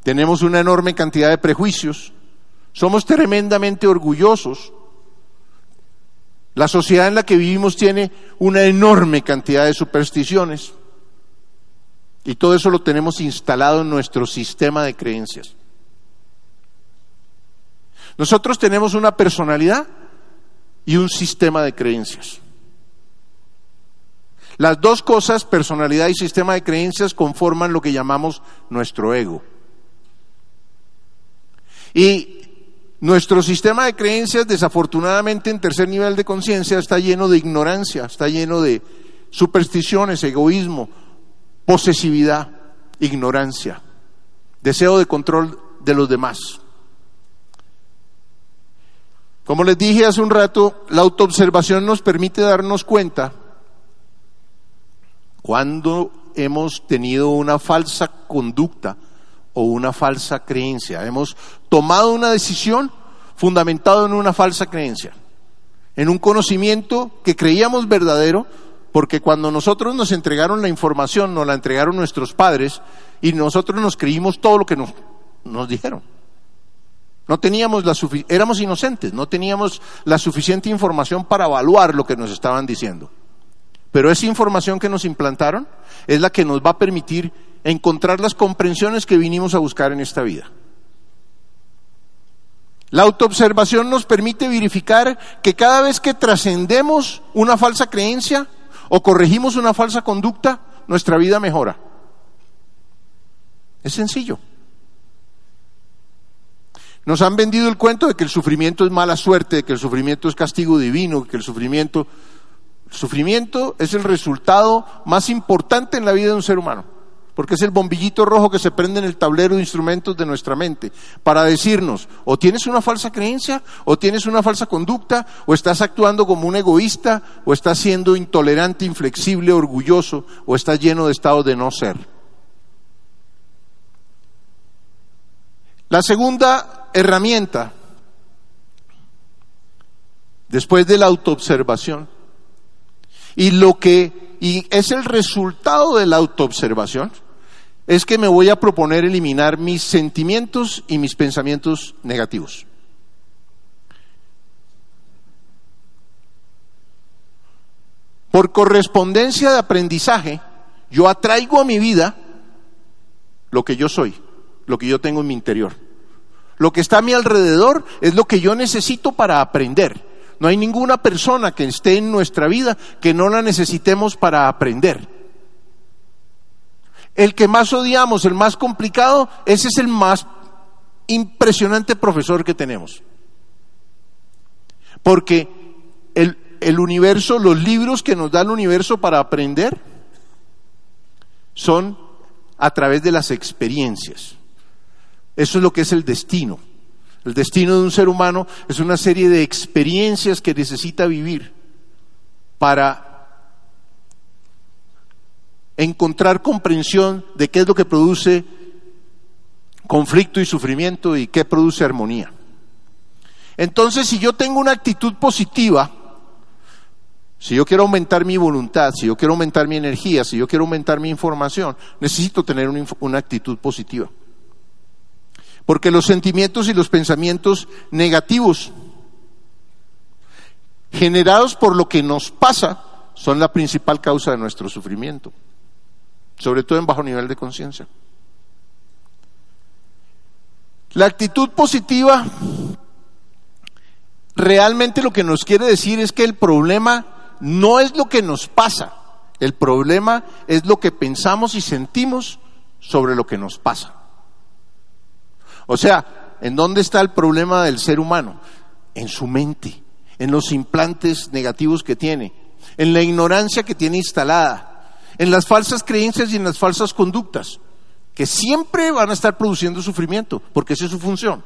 tenemos 0.02 0.42
una 0.42 0.60
enorme 0.60 0.94
cantidad 0.94 1.28
de 1.28 1.38
prejuicios, 1.38 2.12
somos 2.72 3.04
tremendamente 3.04 3.86
orgullosos. 3.86 4.72
La 6.54 6.68
sociedad 6.68 7.08
en 7.08 7.14
la 7.14 7.22
que 7.22 7.36
vivimos 7.36 7.76
tiene 7.76 8.10
una 8.38 8.62
enorme 8.62 9.22
cantidad 9.22 9.66
de 9.66 9.74
supersticiones 9.74 10.72
y 12.24 12.34
todo 12.34 12.54
eso 12.54 12.70
lo 12.70 12.82
tenemos 12.82 13.20
instalado 13.20 13.82
en 13.82 13.90
nuestro 13.90 14.26
sistema 14.26 14.84
de 14.84 14.94
creencias. 14.94 15.54
Nosotros 18.18 18.58
tenemos 18.58 18.94
una 18.94 19.16
personalidad 19.16 19.86
y 20.84 20.96
un 20.96 21.08
sistema 21.08 21.62
de 21.62 21.74
creencias. 21.74 22.40
Las 24.58 24.78
dos 24.78 25.02
cosas, 25.02 25.46
personalidad 25.46 26.08
y 26.08 26.14
sistema 26.14 26.52
de 26.52 26.62
creencias, 26.62 27.14
conforman 27.14 27.72
lo 27.72 27.80
que 27.80 27.92
llamamos 27.92 28.42
nuestro 28.68 29.14
ego. 29.14 29.42
Y 31.94 32.40
nuestro 33.00 33.42
sistema 33.42 33.86
de 33.86 33.96
creencias, 33.96 34.46
desafortunadamente 34.46 35.48
en 35.48 35.60
tercer 35.60 35.88
nivel 35.88 36.14
de 36.14 36.26
conciencia, 36.26 36.78
está 36.78 36.98
lleno 36.98 37.28
de 37.28 37.38
ignorancia, 37.38 38.04
está 38.04 38.28
lleno 38.28 38.60
de 38.60 38.82
supersticiones, 39.30 40.22
egoísmo, 40.24 40.90
posesividad, 41.70 42.48
ignorancia, 42.98 43.80
deseo 44.60 44.98
de 44.98 45.06
control 45.06 45.56
de 45.78 45.94
los 45.94 46.08
demás. 46.08 46.60
Como 49.44 49.62
les 49.62 49.78
dije 49.78 50.04
hace 50.04 50.20
un 50.20 50.30
rato, 50.30 50.84
la 50.88 51.02
autoobservación 51.02 51.86
nos 51.86 52.02
permite 52.02 52.40
darnos 52.40 52.82
cuenta 52.82 53.32
cuando 55.42 56.10
hemos 56.34 56.88
tenido 56.88 57.28
una 57.28 57.60
falsa 57.60 58.08
conducta 58.08 58.96
o 59.52 59.62
una 59.62 59.92
falsa 59.92 60.40
creencia. 60.40 61.06
Hemos 61.06 61.36
tomado 61.68 62.10
una 62.10 62.30
decisión 62.30 62.90
fundamentado 63.36 64.06
en 64.06 64.14
una 64.14 64.32
falsa 64.32 64.66
creencia, 64.66 65.12
en 65.94 66.08
un 66.08 66.18
conocimiento 66.18 67.12
que 67.22 67.36
creíamos 67.36 67.86
verdadero, 67.86 68.48
porque 68.92 69.20
cuando 69.20 69.50
nosotros 69.50 69.94
nos 69.94 70.12
entregaron 70.12 70.62
la 70.62 70.68
información, 70.68 71.34
nos 71.34 71.46
la 71.46 71.54
entregaron 71.54 71.96
nuestros 71.96 72.32
padres 72.32 72.82
y 73.20 73.32
nosotros 73.32 73.80
nos 73.80 73.96
creímos 73.96 74.40
todo 74.40 74.58
lo 74.58 74.66
que 74.66 74.76
nos, 74.76 75.68
dijeron. 75.68 76.02
No 77.28 77.38
teníamos 77.38 77.84
la 77.84 77.94
éramos 78.28 78.60
inocentes, 78.60 79.12
no 79.12 79.28
teníamos 79.28 79.80
la 80.04 80.18
suficiente 80.18 80.68
información 80.68 81.24
para 81.24 81.46
evaluar 81.46 81.94
lo 81.94 82.04
que 82.04 82.16
nos 82.16 82.30
estaban 82.30 82.66
diciendo. 82.66 83.10
Pero 83.92 84.10
esa 84.10 84.26
información 84.26 84.78
que 84.78 84.88
nos 84.88 85.04
implantaron 85.04 85.68
es 86.06 86.20
la 86.20 86.30
que 86.30 86.44
nos 86.44 86.60
va 86.60 86.70
a 86.70 86.78
permitir 86.78 87.32
encontrar 87.62 88.20
las 88.20 88.34
comprensiones 88.34 89.06
que 89.06 89.18
vinimos 89.18 89.54
a 89.54 89.58
buscar 89.58 89.92
en 89.92 90.00
esta 90.00 90.22
vida. 90.22 90.50
La 92.90 93.04
autoobservación 93.04 93.88
nos 93.88 94.04
permite 94.04 94.48
verificar 94.48 95.16
que 95.42 95.54
cada 95.54 95.82
vez 95.82 96.00
que 96.00 96.14
trascendemos 96.14 97.22
una 97.34 97.56
falsa 97.56 97.86
creencia 97.88 98.48
o 98.90 99.02
corregimos 99.02 99.56
una 99.56 99.72
falsa 99.72 100.02
conducta, 100.02 100.60
nuestra 100.86 101.16
vida 101.16 101.40
mejora. 101.40 101.78
Es 103.82 103.94
sencillo. 103.94 104.38
Nos 107.06 107.22
han 107.22 107.36
vendido 107.36 107.68
el 107.68 107.78
cuento 107.78 108.06
de 108.06 108.14
que 108.14 108.24
el 108.24 108.30
sufrimiento 108.30 108.84
es 108.84 108.90
mala 108.90 109.16
suerte, 109.16 109.56
de 109.56 109.62
que 109.62 109.72
el 109.72 109.78
sufrimiento 109.78 110.28
es 110.28 110.34
castigo 110.34 110.78
divino, 110.78 111.24
que 111.24 111.36
el 111.36 111.42
sufrimiento, 111.42 112.06
el 112.90 112.96
sufrimiento 112.96 113.76
es 113.78 113.94
el 113.94 114.04
resultado 114.04 114.84
más 115.06 115.30
importante 115.30 115.96
en 115.96 116.04
la 116.04 116.12
vida 116.12 116.28
de 116.28 116.34
un 116.34 116.42
ser 116.42 116.58
humano 116.58 116.99
porque 117.40 117.54
es 117.54 117.62
el 117.62 117.70
bombillito 117.70 118.26
rojo 118.26 118.50
que 118.50 118.58
se 118.58 118.70
prende 118.70 118.98
en 118.98 119.06
el 119.06 119.16
tablero 119.16 119.54
de 119.54 119.62
instrumentos 119.62 120.14
de 120.14 120.26
nuestra 120.26 120.54
mente, 120.54 120.92
para 121.22 121.42
decirnos, 121.42 122.06
o 122.26 122.38
tienes 122.38 122.66
una 122.66 122.82
falsa 122.82 123.10
creencia, 123.10 123.62
o 123.86 123.98
tienes 123.98 124.26
una 124.26 124.42
falsa 124.42 124.66
conducta, 124.66 125.26
o 125.46 125.54
estás 125.54 125.80
actuando 125.80 126.26
como 126.26 126.46
un 126.46 126.56
egoísta, 126.56 127.22
o 127.46 127.54
estás 127.54 127.78
siendo 127.78 128.14
intolerante, 128.14 128.84
inflexible, 128.84 129.52
orgulloso, 129.52 130.26
o 130.44 130.54
estás 130.54 130.78
lleno 130.80 131.06
de 131.06 131.12
estado 131.12 131.42
de 131.42 131.56
no 131.56 131.70
ser. 131.70 131.96
La 135.88 136.02
segunda 136.02 136.90
herramienta, 136.92 137.72
después 140.46 140.86
de 140.86 140.98
la 140.98 141.06
autoobservación, 141.06 142.06
y 143.34 143.52
lo 143.52 143.78
que 143.78 144.28
y 144.40 144.66
es 144.70 144.90
el 144.90 145.04
resultado 145.04 145.96
de 145.96 146.04
la 146.04 146.16
autoobservación, 146.16 147.12
es 147.90 148.06
que 148.06 148.18
me 148.18 148.28
voy 148.28 148.48
a 148.48 148.60
proponer 148.60 149.04
eliminar 149.04 149.58
mis 149.58 149.82
sentimientos 149.82 150.84
y 150.86 150.98
mis 150.98 151.16
pensamientos 151.16 151.96
negativos. 152.04 152.64
Por 158.30 158.52
correspondencia 158.52 159.50
de 159.50 159.58
aprendizaje, 159.58 160.40
yo 160.88 161.08
atraigo 161.08 161.60
a 161.60 161.64
mi 161.64 161.80
vida 161.80 162.14
lo 163.50 163.64
que 163.64 163.74
yo 163.74 163.88
soy, 163.88 164.14
lo 164.66 164.78
que 164.78 164.86
yo 164.86 165.00
tengo 165.00 165.22
en 165.22 165.26
mi 165.26 165.34
interior. 165.34 165.74
Lo 166.58 166.72
que 166.72 166.82
está 166.82 166.98
a 166.98 167.02
mi 167.02 167.12
alrededor 167.12 167.84
es 168.00 168.14
lo 168.14 168.24
que 168.24 168.38
yo 168.38 168.54
necesito 168.54 169.10
para 169.10 169.40
aprender. 169.40 170.06
No 170.38 170.46
hay 170.46 170.56
ninguna 170.56 171.02
persona 171.02 171.50
que 171.56 171.64
esté 171.64 171.96
en 171.96 172.12
nuestra 172.12 172.46
vida 172.46 172.78
que 173.00 173.14
no 173.14 173.28
la 173.28 173.42
necesitemos 173.42 174.16
para 174.16 174.46
aprender 174.46 175.19
el 177.14 177.34
que 177.34 177.48
más 177.48 177.72
odiamos, 177.72 178.24
el 178.24 178.34
más 178.34 178.56
complicado, 178.56 179.28
ese 179.46 179.68
es 179.68 179.78
el 179.78 179.88
más 179.88 180.26
impresionante 181.06 181.96
profesor 181.96 182.44
que 182.44 182.54
tenemos. 182.54 183.02
Porque 185.02 185.48
el, 186.14 186.38
el, 186.60 186.78
universo, 186.78 187.38
los 187.38 187.58
libros 187.62 188.02
que 188.02 188.16
nos 188.16 188.30
da 188.30 188.42
el 188.42 188.50
universo 188.50 188.98
para 188.98 189.18
aprender, 189.18 189.80
son 191.54 191.98
a 192.58 192.70
través 192.70 193.02
de 193.02 193.12
las 193.12 193.30
experiencias. 193.30 194.36
Eso 195.36 195.58
es 195.58 195.62
lo 195.62 195.72
que 195.72 195.82
es 195.82 195.92
el 195.92 196.04
destino. 196.04 196.58
El 197.24 197.34
destino 197.34 197.76
de 197.76 197.82
un 197.82 197.90
ser 197.90 198.08
humano 198.08 198.46
es 198.68 198.80
una 198.80 198.96
serie 198.96 199.28
de 199.28 199.42
experiencias 199.42 200.40
que 200.40 200.54
necesita 200.54 201.06
vivir 201.06 201.52
para 202.58 203.09
encontrar 205.84 206.42
comprensión 206.42 207.24
de 207.34 207.48
qué 207.48 207.60
es 207.60 207.68
lo 207.68 207.74
que 207.74 207.84
produce 207.84 208.44
conflicto 209.86 210.40
y 210.40 210.46
sufrimiento 210.46 211.16
y 211.16 211.26
qué 211.26 211.44
produce 211.44 211.84
armonía. 211.84 212.32
Entonces, 213.56 214.06
si 214.06 214.18
yo 214.18 214.34
tengo 214.34 214.60
una 214.60 214.72
actitud 214.72 215.14
positiva, 215.14 215.90
si 217.38 217.54
yo 217.54 217.64
quiero 217.64 217.84
aumentar 217.84 218.24
mi 218.26 218.36
voluntad, 218.36 218.92
si 218.94 219.06
yo 219.06 219.16
quiero 219.16 219.32
aumentar 219.32 219.66
mi 219.66 219.76
energía, 219.76 220.24
si 220.24 220.36
yo 220.36 220.46
quiero 220.46 220.64
aumentar 220.64 221.00
mi 221.00 221.08
información, 221.08 221.76
necesito 221.98 222.44
tener 222.44 222.68
una, 222.68 223.18
actitud 223.18 223.56
positiva. 223.56 224.10
Porque 225.64 225.90
los 225.90 226.04
sentimientos 226.04 226.68
y 226.68 226.74
los 226.74 226.90
pensamientos 226.90 227.68
negativos 227.90 228.72
generados 230.92 231.56
por 231.56 231.74
lo 231.74 231.88
que 231.88 232.02
nos 232.02 232.30
pasa 232.30 232.84
son 233.14 233.38
la 233.38 233.52
principal 233.52 234.00
causa 234.00 234.32
de 234.32 234.36
nuestro 234.36 234.68
sufrimiento, 234.68 235.32
sobre 236.40 236.62
todo 236.62 236.78
en 236.78 236.86
bajo 236.86 237.02
nivel 237.02 237.28
de 237.28 237.36
conciencia. 237.36 237.86
La 240.94 241.06
actitud 241.06 241.50
positiva 241.50 242.24
realmente 244.34 245.02
lo 245.02 245.12
que 245.12 245.22
nos 245.22 245.44
quiere 245.44 245.66
decir 245.66 246.00
es 246.00 246.12
que 246.12 246.24
el 246.24 246.34
problema 246.34 247.36
no 247.40 247.78
es 247.78 247.94
lo 247.94 248.06
que 248.06 248.22
nos 248.22 248.48
pasa, 248.48 248.94
el 249.38 249.54
problema 249.54 250.24
es 250.48 250.64
lo 250.64 250.80
que 250.80 250.90
pensamos 250.90 251.54
y 251.54 251.60
sentimos 251.60 252.40
sobre 252.80 253.14
lo 253.14 253.26
que 253.26 253.38
nos 253.38 253.58
pasa. 253.58 253.94
O 255.66 255.76
sea, 255.76 256.38
¿en 256.40 256.56
dónde 256.56 256.80
está 256.80 257.00
el 257.00 257.10
problema 257.10 257.64
del 257.64 257.78
ser 257.78 258.00
humano? 258.00 258.40
En 258.94 259.08
su 259.08 259.26
mente, 259.26 259.82
en 260.18 260.30
los 260.30 260.52
implantes 260.52 261.32
negativos 261.32 261.82
que 261.82 261.96
tiene, 261.96 262.32
en 262.78 262.94
la 262.94 263.02
ignorancia 263.02 263.62
que 263.62 263.74
tiene 263.74 263.98
instalada, 263.98 264.69
en 265.20 265.30
las 265.30 265.46
falsas 265.46 265.82
creencias 265.82 266.32
y 266.32 266.36
en 266.36 266.44
las 266.44 266.58
falsas 266.58 266.94
conductas, 266.94 267.60
que 268.14 268.24
siempre 268.24 268.90
van 268.90 269.10
a 269.10 269.12
estar 269.12 269.36
produciendo 269.36 269.82
sufrimiento, 269.82 270.40
porque 270.54 270.72
esa 270.72 270.86
es 270.86 270.90
su 270.90 270.98
función. 270.98 271.44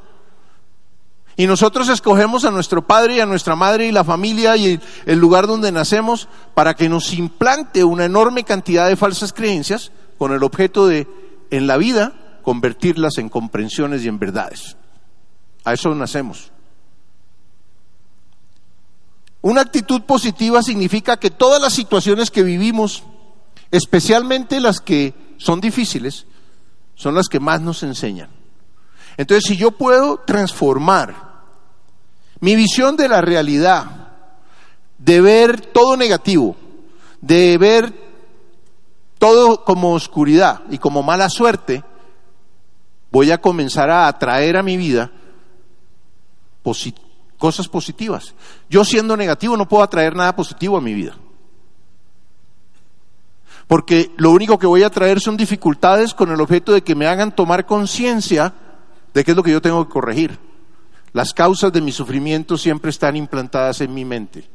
Y 1.35 1.49
nosotros 1.49 1.89
escogemos 1.89 2.45
a 2.45 2.53
nuestro 2.53 2.87
padre 2.87 3.17
y 3.17 3.21
a 3.21 3.27
nuestra 3.27 3.57
madre 3.57 3.89
y 3.89 3.91
la 3.91 4.05
familia 4.05 4.57
y 4.57 4.79
el 5.07 5.19
lugar 5.19 5.49
donde 5.49 5.73
nacemos 5.73 6.29
para 6.55 6.75
que 6.75 6.89
nos 6.89 7.13
implante 7.15 7.83
una 7.83 8.05
enorme 8.05 8.45
cantidad 8.45 8.87
de 8.87 8.95
falsas 8.95 9.33
creencias 9.33 9.91
con 10.19 10.33
el 10.33 10.45
objeto 10.45 10.87
de, 10.87 11.09
en 11.51 11.67
la 11.67 11.77
vida, 11.77 12.13
convertirlas 12.45 13.19
en 13.19 13.29
comprensiones 13.29 14.05
y 14.05 14.09
en 14.09 14.21
verdades. 14.21 14.77
A 15.65 15.73
eso 15.73 15.93
nacemos. 15.97 16.53
Una 19.43 19.63
actitud 19.63 20.03
positiva 20.03 20.63
significa 20.63 21.17
que 21.17 21.31
todas 21.31 21.61
las 21.61 21.73
situaciones 21.73 22.31
que 22.31 22.45
vivimos, 22.45 23.03
especialmente 23.75 24.61
las 24.61 24.81
que 24.81 25.15
son 25.37 25.61
difíciles, 25.61 26.27
son 26.95 27.17
las 27.17 27.27
que 27.27 27.41
más 27.41 27.61
nos 27.61 27.83
enseñan. 27.83 28.31
Entonces, 29.17 29.45
si 29.49 29.57
yo 29.57 29.73
puedo 29.73 30.19
transformar 30.19 31.43
mi 32.39 32.55
visión 32.55 32.97
de 32.97 33.09
la 33.09 33.21
realidad, 33.21 34.13
de 34.99 35.21
ver 35.21 35.61
todo 35.61 35.97
negativo, 35.97 36.55
de 37.21 37.59
ver 37.59 37.93
todo 39.19 39.65
como 39.65 39.95
oscuridad 39.95 40.63
y 40.71 40.79
como 40.79 41.03
mala 41.03 41.29
suerte, 41.29 41.83
voy 43.11 43.33
a 43.33 43.41
comenzar 43.41 43.91
a 43.91 44.07
atraer 44.07 44.57
a 44.57 44.63
mi 44.63 44.77
vida 44.77 45.11
cosas 47.39 47.67
positivas. 47.67 48.35
Yo 48.71 48.85
siendo 48.85 49.17
negativo 49.17 49.57
no 49.57 49.67
puedo 49.67 49.83
atraer 49.83 50.15
nada 50.15 50.37
positivo 50.37 50.77
a 50.77 50.81
mi 50.81 50.95
vida. 50.95 51.17
Porque 53.67 54.13
lo 54.17 54.31
único 54.31 54.59
que 54.59 54.67
voy 54.67 54.83
a 54.83 54.91
traer 54.91 55.21
son 55.21 55.37
dificultades 55.37 56.15
con 56.15 56.31
el 56.31 56.41
objeto 56.41 56.73
de 56.73 56.83
que 56.83 56.95
me 56.95 57.07
hagan 57.07 57.35
tomar 57.35 57.67
conciencia 57.67 58.53
de 59.13 59.25
qué 59.25 59.31
es 59.31 59.37
lo 59.37 59.43
que 59.43 59.53
yo 59.53 59.63
tengo 59.63 59.87
que 59.87 59.93
corregir. 59.93 60.39
Las 61.13 61.33
causas 61.33 61.73
de 61.73 61.81
mi 61.81 61.93
sufrimiento 61.93 62.59
siempre 62.59 62.91
están 62.91 63.17
implantadas 63.17 63.81
en 63.81 63.95
mi 63.95 64.05
mente. 64.05 64.49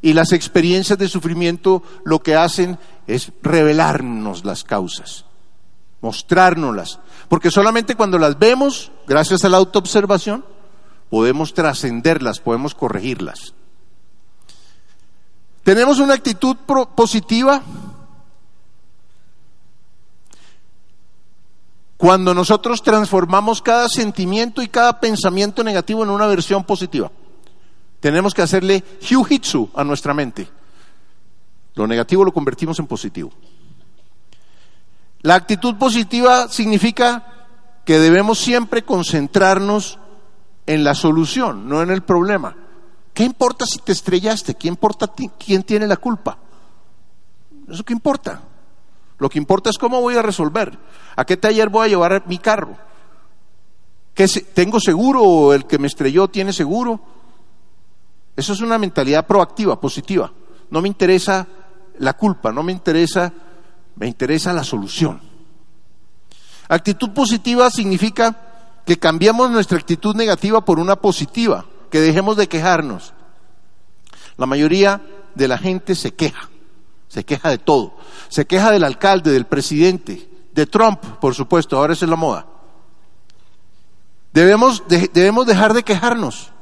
Y 0.00 0.12
las 0.12 0.32
experiencias 0.32 0.98
de 0.98 1.08
sufrimiento 1.08 1.82
lo 2.04 2.20
que 2.20 2.34
hacen 2.34 2.78
es 3.06 3.32
revelarnos 3.42 4.44
las 4.44 4.64
causas 4.64 5.24
mostrárnoslas. 6.02 6.98
Porque 7.28 7.50
solamente 7.50 7.94
cuando 7.94 8.18
las 8.18 8.38
vemos, 8.38 8.92
gracias 9.06 9.44
a 9.44 9.48
la 9.48 9.56
autoobservación, 9.56 10.44
podemos 11.08 11.54
trascenderlas, 11.54 12.40
podemos 12.40 12.74
corregirlas. 12.74 13.54
Tenemos 15.62 16.00
una 16.00 16.14
actitud 16.14 16.56
positiva 16.94 17.62
cuando 22.02 22.34
nosotros 22.34 22.82
transformamos 22.82 23.62
cada 23.62 23.88
sentimiento 23.88 24.60
y 24.60 24.66
cada 24.66 24.98
pensamiento 24.98 25.62
negativo 25.62 26.02
en 26.02 26.10
una 26.10 26.26
versión 26.26 26.64
positiva. 26.64 27.12
Tenemos 28.00 28.34
que 28.34 28.42
hacerle 28.42 28.82
hyujitsu 29.00 29.70
a 29.72 29.84
nuestra 29.84 30.12
mente. 30.12 30.48
Lo 31.76 31.86
negativo 31.86 32.24
lo 32.24 32.34
convertimos 32.34 32.80
en 32.80 32.88
positivo. 32.88 33.30
La 35.20 35.36
actitud 35.36 35.76
positiva 35.76 36.48
significa 36.48 37.24
que 37.84 38.00
debemos 38.00 38.40
siempre 38.40 38.82
concentrarnos 38.82 40.00
en 40.66 40.82
la 40.82 40.96
solución, 40.96 41.68
no 41.68 41.82
en 41.82 41.92
el 41.92 42.02
problema. 42.02 42.56
¿Qué 43.14 43.22
importa 43.22 43.64
si 43.64 43.78
te 43.78 43.92
estrellaste? 43.92 44.56
¿Qué 44.56 44.66
importa 44.66 45.08
quién 45.38 45.62
tiene 45.62 45.86
la 45.86 45.98
culpa? 45.98 46.36
¿Eso 47.68 47.84
qué 47.84 47.92
importa? 47.92 48.42
Lo 49.22 49.28
que 49.28 49.38
importa 49.38 49.70
es 49.70 49.78
cómo 49.78 50.00
voy 50.00 50.16
a 50.16 50.22
resolver. 50.22 50.76
¿A 51.14 51.24
qué 51.24 51.36
taller 51.36 51.68
voy 51.68 51.86
a 51.86 51.88
llevar 51.90 52.24
mi 52.26 52.38
carro? 52.38 52.76
¿Qué 54.14 54.26
¿Tengo 54.26 54.80
seguro 54.80 55.22
o 55.22 55.54
el 55.54 55.64
que 55.64 55.78
me 55.78 55.86
estrelló 55.86 56.26
tiene 56.26 56.52
seguro? 56.52 57.00
Eso 58.34 58.52
es 58.52 58.60
una 58.62 58.78
mentalidad 58.78 59.24
proactiva, 59.24 59.80
positiva. 59.80 60.32
No 60.70 60.82
me 60.82 60.88
interesa 60.88 61.46
la 62.00 62.14
culpa, 62.14 62.50
no 62.50 62.64
me 62.64 62.72
interesa 62.72 63.32
me 63.94 64.08
interesa 64.08 64.52
la 64.52 64.64
solución. 64.64 65.20
Actitud 66.68 67.10
positiva 67.10 67.70
significa 67.70 68.36
que 68.84 68.98
cambiamos 68.98 69.52
nuestra 69.52 69.78
actitud 69.78 70.16
negativa 70.16 70.64
por 70.64 70.80
una 70.80 70.96
positiva, 70.96 71.64
que 71.92 72.00
dejemos 72.00 72.36
de 72.36 72.48
quejarnos. 72.48 73.14
La 74.36 74.46
mayoría 74.46 75.00
de 75.36 75.46
la 75.46 75.58
gente 75.58 75.94
se 75.94 76.12
queja, 76.12 76.50
se 77.12 77.24
queja 77.24 77.50
de 77.50 77.58
todo. 77.58 77.94
Se 78.30 78.46
queja 78.46 78.70
del 78.70 78.84
alcalde, 78.84 79.32
del 79.32 79.44
presidente, 79.44 80.30
de 80.50 80.64
Trump, 80.64 80.98
por 81.20 81.34
supuesto, 81.34 81.76
ahora 81.76 81.92
es 81.92 82.00
la 82.00 82.16
moda. 82.16 82.46
Debemos, 84.32 84.82
debemos 84.88 85.44
dejar 85.44 85.74
de 85.74 85.82
quejarnos 85.82 86.52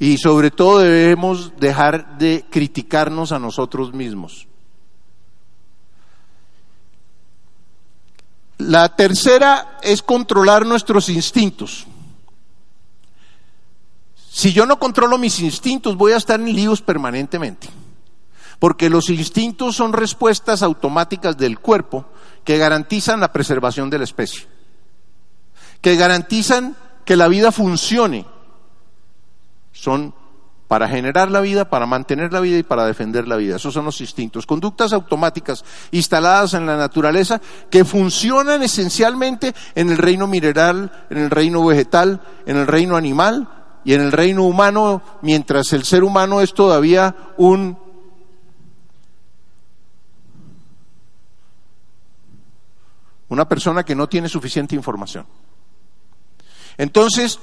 y 0.00 0.18
sobre 0.18 0.50
todo 0.50 0.80
debemos 0.80 1.52
dejar 1.60 2.18
de 2.18 2.44
criticarnos 2.50 3.30
a 3.30 3.38
nosotros 3.38 3.94
mismos. 3.94 4.48
La 8.58 8.96
tercera 8.96 9.78
es 9.80 10.02
controlar 10.02 10.66
nuestros 10.66 11.08
instintos. 11.08 11.86
Si 14.28 14.52
yo 14.52 14.66
no 14.66 14.80
controlo 14.80 15.18
mis 15.18 15.38
instintos, 15.38 15.96
voy 15.96 16.10
a 16.10 16.16
estar 16.16 16.40
en 16.40 16.52
líos 16.52 16.82
permanentemente. 16.82 17.68
Porque 18.60 18.90
los 18.90 19.10
instintos 19.10 19.74
son 19.74 19.92
respuestas 19.92 20.62
automáticas 20.62 21.36
del 21.36 21.58
cuerpo 21.58 22.04
que 22.44 22.58
garantizan 22.58 23.18
la 23.18 23.32
preservación 23.32 23.90
de 23.90 23.98
la 23.98 24.04
especie. 24.04 24.46
Que 25.80 25.96
garantizan 25.96 26.76
que 27.04 27.16
la 27.16 27.26
vida 27.26 27.50
funcione. 27.50 28.26
Son 29.72 30.14
para 30.68 30.86
generar 30.86 31.32
la 31.32 31.40
vida, 31.40 31.68
para 31.68 31.84
mantener 31.84 32.32
la 32.32 32.38
vida 32.38 32.58
y 32.58 32.62
para 32.62 32.86
defender 32.86 33.26
la 33.26 33.34
vida. 33.34 33.56
Esos 33.56 33.74
son 33.74 33.86
los 33.86 34.00
instintos. 34.00 34.46
Conductas 34.46 34.92
automáticas 34.92 35.64
instaladas 35.90 36.54
en 36.54 36.64
la 36.64 36.76
naturaleza 36.76 37.40
que 37.68 37.84
funcionan 37.84 38.62
esencialmente 38.62 39.52
en 39.74 39.90
el 39.90 39.98
reino 39.98 40.28
mineral, 40.28 41.06
en 41.10 41.18
el 41.18 41.30
reino 41.30 41.64
vegetal, 41.66 42.20
en 42.46 42.56
el 42.56 42.68
reino 42.68 42.96
animal 42.96 43.48
y 43.84 43.94
en 43.94 44.02
el 44.02 44.12
reino 44.12 44.44
humano, 44.44 45.02
mientras 45.22 45.72
el 45.72 45.82
ser 45.82 46.04
humano 46.04 46.40
es 46.40 46.54
todavía 46.54 47.16
un 47.36 47.89
una 53.30 53.48
persona 53.48 53.84
que 53.84 53.94
no 53.94 54.08
tiene 54.08 54.28
suficiente 54.28 54.74
información. 54.74 55.24
Entonces, 56.76 57.38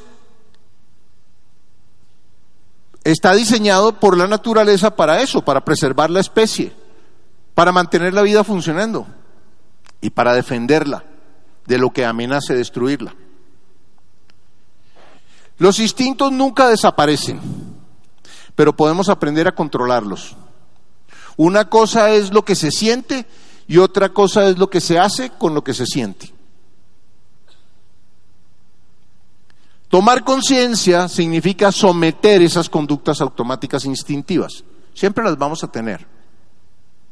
está 3.03 3.33
diseñado 3.33 3.99
por 3.99 4.17
la 4.17 4.27
naturaleza 4.27 4.95
para 4.95 5.21
eso, 5.21 5.43
para 5.43 5.63
preservar 5.63 6.09
la 6.09 6.19
especie, 6.19 6.73
para 7.55 7.71
mantener 7.71 8.13
la 8.13 8.21
vida 8.21 8.43
funcionando 8.43 9.07
y 10.01 10.09
para 10.09 10.33
defenderla 10.33 11.03
de 11.65 11.77
lo 11.77 11.89
que 11.91 12.05
amenace 12.05 12.53
destruirla. 12.53 13.15
Los 15.57 15.79
instintos 15.79 16.31
nunca 16.31 16.67
desaparecen, 16.67 17.39
pero 18.55 18.75
podemos 18.75 19.07
aprender 19.07 19.47
a 19.47 19.55
controlarlos. 19.55 20.35
Una 21.37 21.69
cosa 21.69 22.11
es 22.11 22.33
lo 22.33 22.43
que 22.43 22.55
se 22.55 22.71
siente 22.71 23.25
y 23.67 23.77
otra 23.77 24.09
cosa 24.09 24.47
es 24.47 24.57
lo 24.57 24.69
que 24.69 24.79
se 24.79 24.97
hace 24.97 25.31
con 25.31 25.53
lo 25.53 25.63
que 25.63 25.73
se 25.73 25.85
siente. 25.85 26.33
Tomar 29.89 30.23
conciencia 30.23 31.07
significa 31.07 31.71
someter 31.71 32.41
esas 32.41 32.69
conductas 32.69 33.21
automáticas 33.21 33.85
instintivas. 33.85 34.63
Siempre 34.93 35.23
las 35.23 35.37
vamos 35.37 35.63
a 35.63 35.71
tener. 35.71 36.05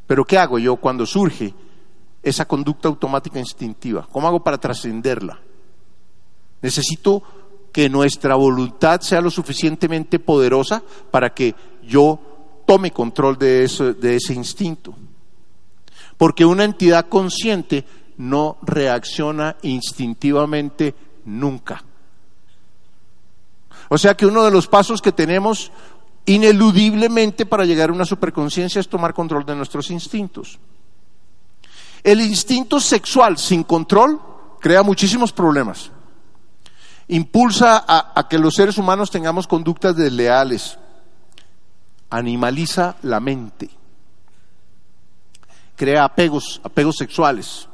Pero 0.08 0.26
¿qué 0.26 0.38
hago 0.38 0.60
yo 0.60 0.76
cuando 0.76 1.06
surge 1.06 1.54
esa 2.22 2.46
conducta 2.46 2.89
automática 2.89 3.39
instintiva? 3.39 4.08
¿Cómo 4.12 4.28
hago 4.28 4.44
para 4.44 4.58
trascenderla? 4.58 5.39
Necesito 6.62 7.24
que 7.72 7.89
nuestra 7.89 8.36
voluntad 8.36 9.02
sea 9.02 9.22
lo 9.22 9.30
suficientemente 9.30 10.20
poderosa 10.20 10.84
para 11.12 11.34
que 11.34 11.56
yo 11.84 12.20
tome 12.65 12.91
control 12.91 13.38
de, 13.38 13.68
de 14.00 14.15
ese 14.15 14.34
instinto. 14.34 14.96
Porque 16.17 16.45
una 16.45 16.63
entidad 16.63 17.08
consciente 17.08 17.86
no 18.17 18.58
reacciona 18.62 19.58
instintivamente 19.62 20.95
nunca. 21.25 21.84
O 23.89 23.97
sea 23.97 24.15
que 24.15 24.25
uno 24.25 24.43
de 24.43 24.51
los 24.51 24.67
pasos 24.67 25.01
que 25.01 25.12
tenemos 25.12 25.71
ineludiblemente 26.25 27.45
para 27.45 27.65
llegar 27.65 27.89
a 27.89 27.93
una 27.93 28.06
superconciencia 28.06 28.80
es 28.80 28.89
tomar 28.89 29.13
control 29.13 29.45
de 29.45 29.56
nuestros 29.56 29.91
instintos. 29.91 30.58
El 32.04 32.21
instinto 32.21 32.80
sexual 32.80 33.38
sin 33.38 33.63
control 33.63 34.19
crea 34.60 34.84
muchísimos 34.84 35.32
problemas. 35.32 35.91
Impulsa 37.08 37.84
a, 37.88 38.19
a, 38.19 38.28
que 38.28 38.39
los 38.39 38.56
seres 38.56 38.78
humanos 38.78 39.12
tengamos 39.12 39.45
conductas 39.45 39.95
desleales. 39.95 40.78
Animaliza 42.10 42.95
la 43.04 43.19
mente. 43.19 43.69
Crea 45.76 46.06
apegos, 46.06 46.62
apegos 46.64 46.96
sexuales. 46.98 47.68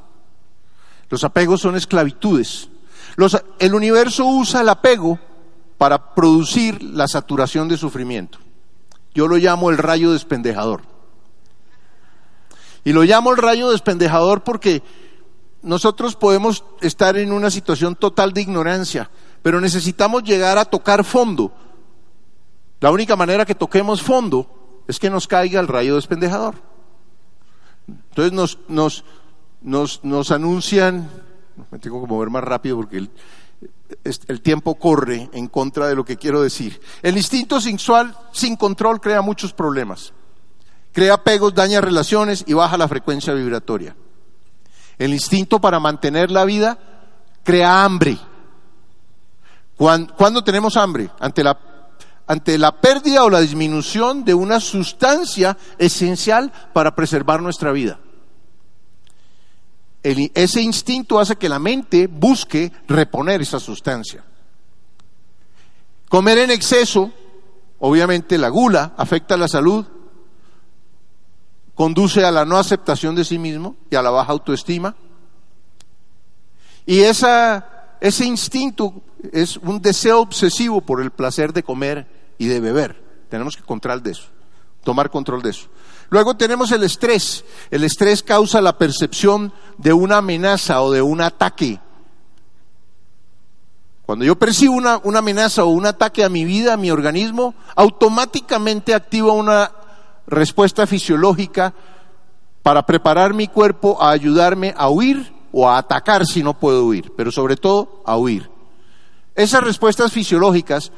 Los 1.10 1.24
apegos 1.24 1.62
son 1.62 1.76
esclavitudes. 1.76 2.70
Los, 3.16 3.42
el 3.60 3.76
universo 3.76 4.26
usa 4.26 4.62
el 4.62 4.70
apego 4.70 5.20
para 5.78 6.14
producir 6.14 6.82
la 6.82 7.08
saturación 7.08 7.68
de 7.68 7.78
sufrimiento. 7.78 8.40
Yo 9.14 9.28
lo 9.28 9.38
llamo 9.38 9.70
el 9.70 9.78
rayo 9.78 10.12
despendejador. 10.14 10.82
Y 12.84 12.94
lo 12.94 13.04
llamo 13.04 13.32
el 13.32 13.38
rayo 13.38 13.70
despendejador 13.70 14.44
porque 14.44 14.82
nosotros 15.62 16.16
podemos 16.16 16.64
estar 16.82 17.18
en 17.18 17.32
una 17.32 17.52
situación 17.52 17.96
total 17.96 18.34
de 18.34 18.42
ignorancia, 18.42 19.12
pero 19.42 19.62
necesitamos 19.62 20.24
llegar 20.24 20.58
a 20.58 20.66
tocar 20.66 21.04
fondo. 21.04 21.52
La 22.80 22.90
única 22.90 23.16
manera 23.16 23.46
que 23.46 23.54
toquemos 23.54 24.02
fondo 24.02 24.84
es 24.88 25.00
que 25.00 25.10
nos 25.10 25.28
caiga 25.28 25.60
el 25.60 25.68
rayo 25.68 25.96
despendejador. 25.96 26.56
Entonces 28.10 28.34
nos, 28.34 28.60
nos, 28.68 29.04
nos, 29.62 30.04
nos 30.04 30.32
anuncian, 30.32 31.10
me 31.70 31.80
tengo 31.80 32.02
que 32.02 32.08
mover 32.08 32.30
más 32.30 32.44
rápido 32.44 32.78
porque 32.78 33.08
el, 34.04 34.42
tiempo 34.42 34.76
corre 34.76 35.30
en 35.34 35.48
contra 35.48 35.88
de 35.88 35.96
lo 35.96 36.06
que 36.06 36.18
quiero 36.18 36.42
decir. 36.42 36.82
El 37.02 37.18
instinto 37.18 37.60
sexual 37.62 38.16
sin 38.32 38.56
control 38.56 39.00
crea 39.00 39.22
muchos 39.22 39.54
problemas. 39.54 40.14
Crea 40.92 41.16
apegos, 41.16 41.54
daña 41.54 41.80
relaciones 41.82 42.44
y 42.48 42.54
baja 42.54 42.78
la 42.78 42.88
frecuencia 42.88 43.34
vibratoria. 43.34 43.96
El 44.98 45.14
instinto 45.14 45.60
para 45.60 45.80
mantener 45.80 46.32
la 46.32 46.46
vida 46.46 46.78
crea 47.44 47.84
hambre. 47.84 48.18
¿Cuándo, 49.78 50.44
tenemos 50.44 50.78
hambre? 50.78 51.10
Ante 51.20 51.44
la, 51.44 51.58
ante 52.32 52.58
la 52.58 52.80
pérdida 52.80 53.24
o 53.24 53.30
la 53.30 53.42
disminución 53.42 54.24
de 54.24 54.34
una 54.34 54.60
sustancia 54.60 55.58
esencial 55.78 56.52
para 56.74 56.96
preservar 56.96 57.42
nuestra 57.42 57.72
vida 57.72 58.00
ese 60.04 60.62
instinto 60.62 61.20
hace 61.20 61.36
que 61.36 61.50
la 61.50 61.60
mente 61.60 62.08
busque 62.08 62.72
reponer 62.88 63.42
esa 63.42 63.60
sustancia. 63.60 64.24
Comer 66.10 66.40
en 66.40 66.52
exceso, 66.52 67.12
obviamente 67.80 68.38
la 68.38 68.50
gula 68.50 68.94
afecta 68.98 69.38
la 69.38 69.48
salud, 69.48 69.86
conduce 71.76 72.26
a 72.26 72.32
la 72.32 72.46
no 72.46 72.58
aceptación 72.58 73.16
de 73.16 73.24
sí 73.24 73.38
mismo 73.38 73.76
y 73.90 73.96
a 73.96 74.02
la 74.02 74.10
baja 74.10 74.32
autoestima. 74.32 74.96
Y 76.86 77.02
esa, 77.02 77.98
ese 78.02 78.26
instinto 78.26 79.04
es 79.32 79.58
un 79.58 79.82
deseo 79.82 80.20
obsesivo 80.20 80.82
por 80.82 81.02
el 81.02 81.12
placer 81.12 81.54
de 81.54 81.64
comer 81.64 82.21
y 82.42 82.48
de 82.48 82.60
beber. 82.60 83.00
Tenemos 83.30 83.56
que 83.56 83.62
controlar 83.62 84.02
de 84.02 84.12
eso, 84.12 84.24
tomar 84.84 85.12
control 85.12 85.44
de 85.44 85.52
eso. 85.52 85.68
Luego 86.10 86.36
tenemos 86.36 86.72
el 86.72 86.82
estrés. 86.82 87.46
El 87.70 87.84
estrés 87.84 88.24
causa 88.24 88.62
la 88.62 88.80
percepción 88.80 89.54
de 89.78 89.94
una 89.94 90.18
amenaza 90.18 90.82
o 90.82 90.92
de 90.92 91.04
un 91.04 91.22
ataque. 91.22 91.80
Cuando 94.08 94.26
yo 94.26 94.40
percibo 94.40 94.74
una, 94.74 95.00
una, 95.04 95.20
amenaza 95.20 95.64
o 95.64 95.68
un 95.68 95.86
ataque 95.86 96.24
a 96.24 96.30
mi 96.30 96.44
vida, 96.44 96.74
a 96.74 96.78
mi 96.78 96.90
organismo, 96.90 97.54
automáticamente 97.76 98.96
activa 98.96 99.34
una 99.34 99.72
respuesta 100.26 100.88
fisiológica 100.88 101.76
para 102.64 102.88
preparar 102.88 103.36
mi 103.36 103.48
cuerpo 103.48 104.02
a 104.02 104.10
ayudarme 104.10 104.74
a 104.76 104.90
huir 104.90 105.32
o 105.52 105.70
a 105.70 105.78
atacar 105.78 106.26
si 106.26 106.42
no 106.42 106.58
puedo 106.58 106.86
huir, 106.86 107.14
pero 107.16 107.32
sobre 107.32 107.56
todo 107.56 108.02
a 108.04 108.18
huir. 108.18 108.50
Esas 109.36 109.64
respuestas 109.64 110.12
fisiológicas, 110.12 110.92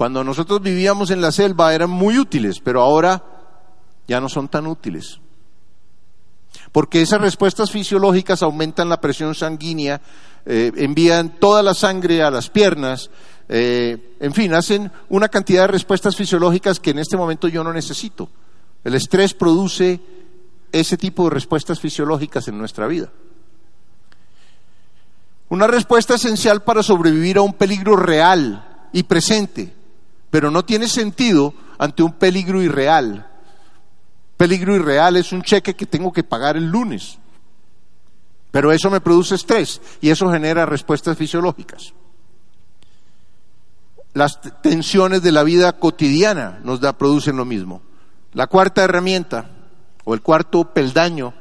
cuando 0.00 0.24
nosotros 0.24 0.62
vivíamos 0.62 1.10
en 1.10 1.20
la 1.20 1.30
selva, 1.30 1.74
eran 1.74 1.90
muy 1.90 2.18
útiles, 2.18 2.58
pero 2.64 2.80
ahora 2.80 3.22
ya 4.08 4.18
no 4.18 4.30
son 4.30 4.48
tan 4.48 4.66
útiles. 4.66 5.20
Porque 6.72 7.02
esas 7.02 7.20
respuestas 7.20 7.70
fisiológicas 7.70 8.42
aumentan 8.42 8.88
la 8.88 8.98
presión 8.98 9.34
sanguínea, 9.34 10.00
eh, 10.46 10.72
envían 10.76 11.38
toda 11.38 11.62
la 11.62 11.74
sangre 11.74 12.22
a 12.22 12.30
las 12.30 12.48
piernas, 12.48 13.10
eh, 13.46 14.16
en 14.20 14.32
fin, 14.32 14.54
hacen 14.54 14.90
una 15.10 15.28
cantidad 15.28 15.64
de 15.64 15.72
respuestas 15.72 16.16
fisiológicas 16.16 16.80
que 16.80 16.92
en 16.92 17.00
este 17.00 17.18
momento 17.18 17.46
yo 17.46 17.62
no 17.62 17.70
necesito. 17.70 18.30
El 18.82 18.94
estrés 18.94 19.34
produce 19.34 20.00
ese 20.72 20.96
tipo 20.96 21.24
de 21.24 21.34
respuestas 21.34 21.78
fisiológicas 21.78 22.48
en 22.48 22.56
nuestra 22.56 22.86
vida. 22.86 23.10
Una 25.50 25.66
respuesta 25.66 26.14
esencial 26.14 26.62
para 26.62 26.82
sobrevivir 26.82 27.36
a 27.36 27.42
un 27.42 27.52
peligro 27.52 27.96
real 27.96 28.88
y 28.94 29.02
presente, 29.02 29.74
pero 30.30 30.50
no 30.50 30.64
tiene 30.64 30.88
sentido 30.88 31.54
ante 31.78 32.02
un 32.02 32.12
peligro 32.12 32.62
irreal 32.62 33.30
peligro 34.40 34.74
irreal 34.74 35.18
es 35.18 35.32
un 35.32 35.42
cheque 35.42 35.76
que 35.76 35.84
tengo 35.84 36.10
que 36.14 36.24
pagar 36.24 36.56
el 36.56 36.64
lunes. 36.64 37.18
Pero 38.50 38.72
eso 38.72 38.88
me 38.88 39.02
produce 39.02 39.34
estrés 39.34 39.82
y 40.00 40.08
eso 40.08 40.32
genera 40.32 40.64
respuestas 40.64 41.18
fisiológicas. 41.18 41.92
Las 44.14 44.40
tensiones 44.62 45.20
de 45.20 45.30
la 45.30 45.42
vida 45.42 45.78
cotidiana 45.78 46.58
nos 46.64 46.80
da, 46.80 46.96
producen 46.96 47.36
lo 47.36 47.44
mismo. 47.44 47.82
La 48.32 48.46
cuarta 48.46 48.82
herramienta 48.82 49.50
o 50.04 50.14
el 50.14 50.22
cuarto 50.22 50.72
peldaño 50.72 51.34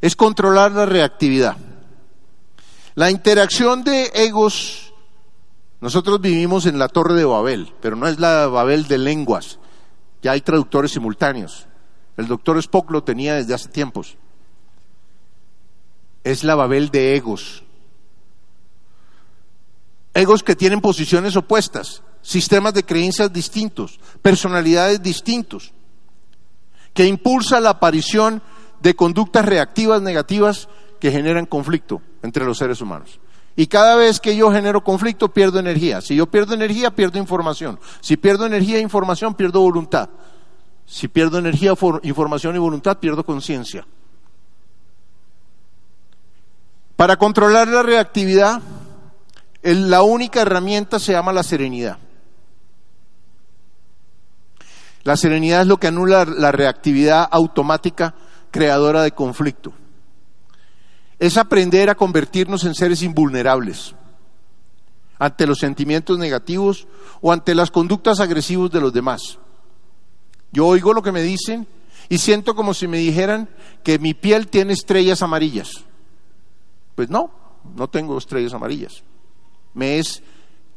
es 0.00 0.16
controlar 0.16 0.72
la 0.72 0.86
reactividad. 0.86 1.54
La 2.94 3.10
interacción 3.10 3.84
de 3.84 4.10
egos, 4.14 4.87
nosotros 5.80 6.20
vivimos 6.20 6.66
en 6.66 6.78
la 6.78 6.88
torre 6.88 7.14
de 7.14 7.24
Babel, 7.24 7.72
pero 7.80 7.96
no 7.96 8.08
es 8.08 8.18
la 8.18 8.48
Babel 8.48 8.88
de 8.88 8.98
lenguas, 8.98 9.58
ya 10.22 10.32
hay 10.32 10.40
traductores 10.40 10.90
simultáneos. 10.90 11.66
El 12.16 12.26
doctor 12.26 12.58
Spock 12.58 12.90
lo 12.90 13.04
tenía 13.04 13.34
desde 13.34 13.54
hace 13.54 13.68
tiempos. 13.68 14.16
Es 16.24 16.42
la 16.42 16.56
Babel 16.56 16.90
de 16.90 17.14
egos. 17.14 17.62
Egos 20.14 20.42
que 20.42 20.56
tienen 20.56 20.80
posiciones 20.80 21.36
opuestas, 21.36 22.02
sistemas 22.22 22.74
de 22.74 22.84
creencias 22.84 23.32
distintos, 23.32 24.00
personalidades 24.20 25.00
distintos, 25.00 25.72
que 26.92 27.06
impulsa 27.06 27.60
la 27.60 27.70
aparición 27.70 28.42
de 28.80 28.96
conductas 28.96 29.44
reactivas 29.44 30.02
negativas 30.02 30.68
que 30.98 31.12
generan 31.12 31.46
conflicto 31.46 32.02
entre 32.22 32.44
los 32.44 32.58
seres 32.58 32.80
humanos. 32.80 33.20
Y 33.58 33.66
cada 33.66 33.96
vez 33.96 34.20
que 34.20 34.36
yo 34.36 34.52
genero 34.52 34.84
conflicto, 34.84 35.32
pierdo 35.32 35.58
energía. 35.58 36.00
Si 36.00 36.14
yo 36.14 36.26
pierdo 36.30 36.54
energía, 36.54 36.92
pierdo 36.92 37.18
información. 37.18 37.80
Si 38.00 38.16
pierdo 38.16 38.46
energía 38.46 38.78
e 38.78 38.82
información, 38.82 39.34
pierdo 39.34 39.58
voluntad. 39.58 40.10
Si 40.86 41.08
pierdo 41.08 41.40
energía, 41.40 41.74
información 42.04 42.54
y 42.54 42.60
voluntad, 42.60 42.98
pierdo 42.98 43.24
conciencia. 43.24 43.84
Para 46.94 47.16
controlar 47.16 47.66
la 47.66 47.82
reactividad, 47.82 48.62
la 49.62 50.02
única 50.02 50.42
herramienta 50.42 51.00
se 51.00 51.10
llama 51.10 51.32
la 51.32 51.42
serenidad. 51.42 51.98
La 55.02 55.16
serenidad 55.16 55.62
es 55.62 55.66
lo 55.66 55.78
que 55.78 55.88
anula 55.88 56.24
la 56.24 56.52
reactividad 56.52 57.28
automática 57.28 58.14
creadora 58.52 59.02
de 59.02 59.10
conflicto. 59.10 59.72
Es 61.18 61.36
aprender 61.36 61.90
a 61.90 61.94
convertirnos 61.94 62.64
en 62.64 62.74
seres 62.74 63.02
invulnerables, 63.02 63.94
ante 65.18 65.46
los 65.46 65.58
sentimientos 65.58 66.18
negativos 66.18 66.86
o 67.20 67.32
ante 67.32 67.54
las 67.54 67.70
conductas 67.70 68.20
agresivas 68.20 68.70
de 68.70 68.80
los 68.80 68.92
demás. 68.92 69.38
Yo 70.52 70.66
oigo 70.66 70.92
lo 70.92 71.02
que 71.02 71.12
me 71.12 71.22
dicen 71.22 71.66
y 72.08 72.18
siento 72.18 72.54
como 72.54 72.72
si 72.72 72.86
me 72.88 72.98
dijeran 72.98 73.48
que 73.82 73.98
mi 73.98 74.14
piel 74.14 74.48
tiene 74.48 74.72
estrellas 74.72 75.22
amarillas. 75.22 75.84
Pues 76.94 77.10
no, 77.10 77.30
no 77.76 77.88
tengo 77.88 78.16
estrellas 78.16 78.54
amarillas. 78.54 79.02
Me 79.74 79.98
es 79.98 80.22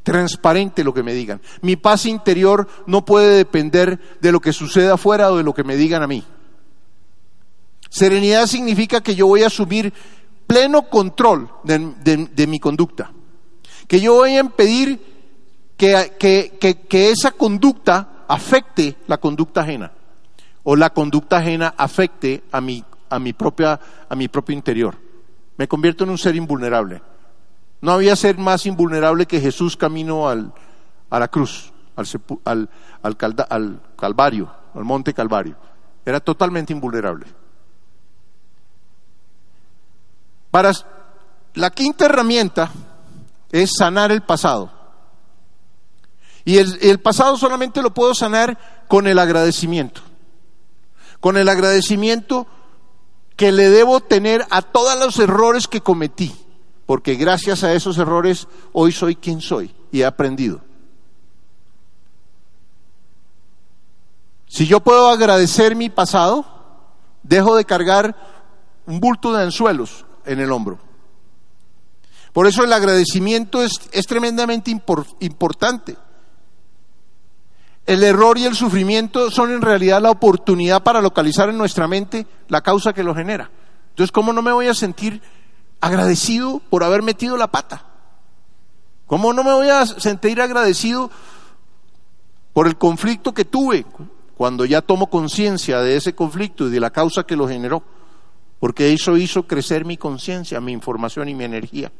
transparente 0.04 0.84
lo 0.84 0.94
que 0.94 1.04
me 1.04 1.14
digan. 1.14 1.42
Mi 1.62 1.76
paz 1.76 2.06
interior 2.06 2.68
no 2.88 3.06
puede 3.06 3.38
depender 3.38 4.00
de 4.20 4.32
lo 4.32 4.40
que 4.40 4.54
suceda 4.54 4.96
afuera 4.96 5.32
o 5.32 5.38
de 5.38 5.44
lo 5.44 5.54
que 5.54 5.64
me 5.64 5.76
digan 5.76 6.04
a 6.04 6.08
mí. 6.08 6.24
Serenidad 7.90 8.48
significa 8.48 9.02
que 9.02 9.16
yo 9.16 9.28
voy 9.28 9.44
a 9.44 9.48
asumir 9.48 9.94
pleno 10.52 10.82
control 10.84 11.50
de, 11.64 12.48
mi 12.48 12.60
conducta. 12.60 13.10
Que 13.88 14.02
yo 14.02 14.16
voy 14.16 14.32
a 14.32 14.42
impedir 14.42 15.00
que, 15.78 16.18
que 16.90 17.10
esa 17.10 17.32
conducta 17.32 18.26
afecte 18.28 18.98
la 19.08 19.18
conducta 19.18 19.62
ajena 19.62 19.94
o 20.64 20.76
la 20.76 20.90
conducta 20.92 21.38
ajena 21.38 21.74
afecte 21.78 22.44
a 22.52 22.60
mi, 22.60 22.84
a 23.10 23.18
mi, 23.18 23.32
propia, 23.32 23.80
a 24.10 24.16
mi 24.16 24.28
propio 24.28 24.54
interior. 24.54 24.96
Me 25.56 25.70
convierto 25.70 26.04
en 26.04 26.10
un 26.10 26.18
ser 26.18 26.36
invulnerable. 26.36 27.02
No 27.80 27.94
había 27.94 28.16
ser 28.18 28.38
más 28.38 28.66
invulnerable 28.66 29.26
que 29.26 29.40
Jesús 29.40 29.78
camino 29.78 30.28
al, 30.28 30.54
a 31.10 31.18
la 31.18 31.30
cruz, 31.30 31.72
al, 31.96 32.70
al, 33.02 33.36
al 33.50 33.82
Calvario, 33.96 34.52
al 34.76 34.84
monte 34.84 35.14
Calvario. 35.14 35.56
Era 36.06 36.20
totalmente 36.20 36.74
invulnerable. 36.74 37.26
Para 40.52 40.72
la 41.56 41.72
quinta 41.72 42.06
herramienta 42.06 42.72
es 43.52 43.72
sanar 43.78 44.12
el 44.12 44.22
pasado. 44.22 44.72
Y 46.44 46.58
el, 46.58 46.78
el, 46.82 47.00
pasado 47.00 47.38
solamente 47.38 47.82
lo 47.82 47.94
puedo 47.94 48.14
sanar 48.14 48.86
con 48.88 49.08
el 49.08 49.20
agradecimiento. 49.20 50.02
Con 51.20 51.38
el 51.38 51.50
agradecimiento 51.50 52.48
que 53.36 53.52
le 53.52 53.70
debo 53.70 54.02
tener 54.02 54.46
a 54.50 54.62
todos 54.62 55.00
los 55.00 55.18
errores 55.20 55.68
que 55.68 55.82
cometí 55.82 56.36
porque 56.92 57.16
gracias 57.16 57.64
a 57.64 57.72
esos 57.72 57.98
errores 57.98 58.50
hoy 58.74 58.92
soy 58.92 59.16
quien 59.16 59.40
soy 59.40 59.74
y 59.94 60.02
he 60.02 60.06
aprendido. 60.06 60.60
Si 64.46 64.68
yo 64.68 64.82
puedo 64.82 65.08
agradecer 65.08 65.74
mi 65.78 65.90
pasado, 65.90 66.44
dejo 67.24 67.56
de 67.56 67.64
cargar 67.64 68.14
un 68.86 69.00
bulto 69.00 69.32
de 69.32 69.42
anzuelos 69.42 70.06
en 70.26 70.40
el 70.40 70.52
hombro. 70.52 70.80
Por 72.34 72.48
eso 72.48 72.64
el 72.64 72.74
agradecimiento 72.74 73.62
es, 73.62 73.74
es 73.92 74.08
tremendamente 74.08 74.72
importante. 75.20 75.98
El 77.86 78.04
error 78.04 78.38
y 78.38 78.46
el 78.46 78.56
sufrimiento 78.56 79.32
son 79.32 79.52
en 79.52 79.62
realidad 79.62 80.02
la 80.02 80.12
oportunidad 80.12 80.84
para 80.84 81.02
localizar 81.02 81.50
en 81.50 81.58
nuestra 81.58 81.88
mente 81.88 82.26
la 82.48 82.62
causa 82.62 82.94
que 82.94 83.04
lo 83.04 83.14
genera. 83.14 83.50
Entonces, 83.90 84.12
¿cómo 84.12 84.32
no 84.32 84.42
me 84.42 84.54
voy 84.54 84.68
a 84.68 84.74
sentir 84.74 85.22
agradecido 85.82 86.62
por 86.70 86.84
haber 86.84 87.02
metido 87.02 87.36
la 87.36 87.48
pata. 87.48 87.84
¿Cómo 89.08 89.34
no 89.34 89.44
me 89.44 89.52
voy 89.52 89.68
a 89.68 89.86
sentir 89.86 90.40
agradecido 90.40 91.12
por 92.54 92.68
el 92.68 92.78
conflicto 92.78 93.34
que 93.34 93.44
tuve 93.44 93.86
cuando 94.38 94.64
ya 94.64 94.82
tomo 94.82 95.10
conciencia 95.10 95.82
de 95.82 95.98
ese 95.98 96.16
conflicto 96.16 96.68
y 96.68 96.72
de 96.72 96.80
la 96.80 96.92
causa 96.92 97.24
que 97.24 97.36
lo 97.36 97.48
generó? 97.48 97.84
Porque 98.62 98.94
eso 98.94 99.18
hizo 99.18 99.48
crecer 99.48 99.84
mi 99.86 99.98
conciencia, 99.98 100.62
mi 100.62 100.72
información 100.72 101.28
y 101.28 101.36
mi 101.36 101.44
energía. 101.44 101.92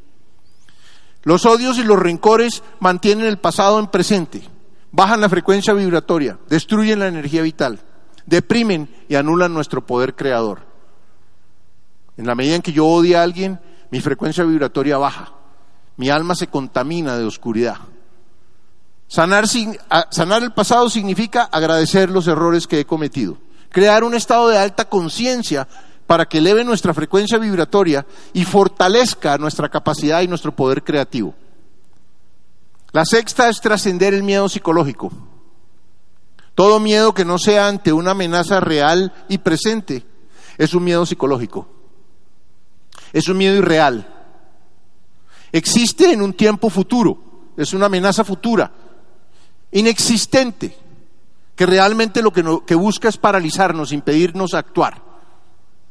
Los 1.24 1.46
odios 1.46 1.78
y 1.80 1.84
los 1.84 2.00
rencores 2.00 2.64
mantienen 2.80 3.26
el 3.26 3.40
pasado 3.40 3.80
en 3.80 3.88
presente, 3.88 4.44
bajan 4.92 5.22
la 5.22 5.28
frecuencia 5.28 5.74
vibratoria, 5.74 6.38
destruyen 6.48 7.00
la 7.00 7.08
energía 7.08 7.42
vital, 7.42 7.80
deprimen 8.28 8.88
y 9.10 9.16
anulan 9.16 9.54
nuestro 9.54 9.86
poder 9.86 10.16
creador. 10.16 10.62
En 12.16 12.28
la 12.28 12.36
medida 12.36 12.56
en 12.56 12.62
que 12.62 12.74
yo 12.74 12.86
odie 12.86 13.18
a 13.18 13.24
alguien, 13.24 13.60
mi 13.90 14.00
frecuencia 14.00 14.44
vibratoria 14.44 15.00
baja, 15.00 15.34
mi 15.98 16.10
alma 16.10 16.36
se 16.36 16.46
contamina 16.48 17.18
de 17.18 17.26
oscuridad. 17.26 17.78
Sanar 19.08 19.44
el 20.42 20.54
pasado 20.54 20.90
significa 20.92 21.44
agradecer 21.44 22.12
los 22.12 22.28
errores 22.28 22.68
que 22.68 22.80
he 22.80 22.86
cometido, 22.86 23.40
crear 23.70 24.04
un 24.04 24.14
estado 24.14 24.48
de 24.48 24.60
alta 24.60 24.86
conciencia 24.86 25.68
para 26.12 26.26
que 26.26 26.40
eleve 26.40 26.66
nuestra 26.66 26.94
frecuencia 26.94 27.38
vibratoria 27.38 28.06
y 28.34 28.44
fortalezca 28.44 29.38
nuestra 29.38 29.70
capacidad 29.70 30.20
y 30.20 30.28
nuestro 30.28 30.54
poder 30.54 30.84
creativo. 30.84 31.34
La 32.92 33.06
sexta 33.06 33.48
es 33.48 33.62
trascender 33.62 34.14
el 34.14 34.22
miedo 34.22 34.50
psicológico. 34.50 35.10
Todo 36.54 36.82
miedo 36.82 37.14
que 37.14 37.24
no 37.24 37.38
sea 37.38 37.70
ante 37.70 37.94
una 37.94 38.12
amenaza 38.12 38.60
real 38.60 39.14
y 39.30 39.38
presente 39.38 40.04
es 40.58 40.74
un 40.74 40.84
miedo 40.84 41.06
psicológico. 41.06 41.66
Es 43.14 43.30
un 43.30 43.38
miedo 43.38 43.56
irreal. 43.56 44.06
Existe 45.54 46.12
en 46.12 46.22
un 46.22 46.34
tiempo 46.34 46.70
futuro, 46.70 47.54
es 47.56 47.72
una 47.72 47.86
amenaza 47.86 48.26
futura, 48.26 48.70
inexistente, 49.72 50.78
que 51.56 51.66
realmente 51.66 52.22
lo 52.22 52.34
que, 52.34 52.76
busca 52.76 53.08
es 53.08 53.16
paralizarnos, 53.16 53.94
impedirnos 53.94 54.54
actuar. 54.54 55.11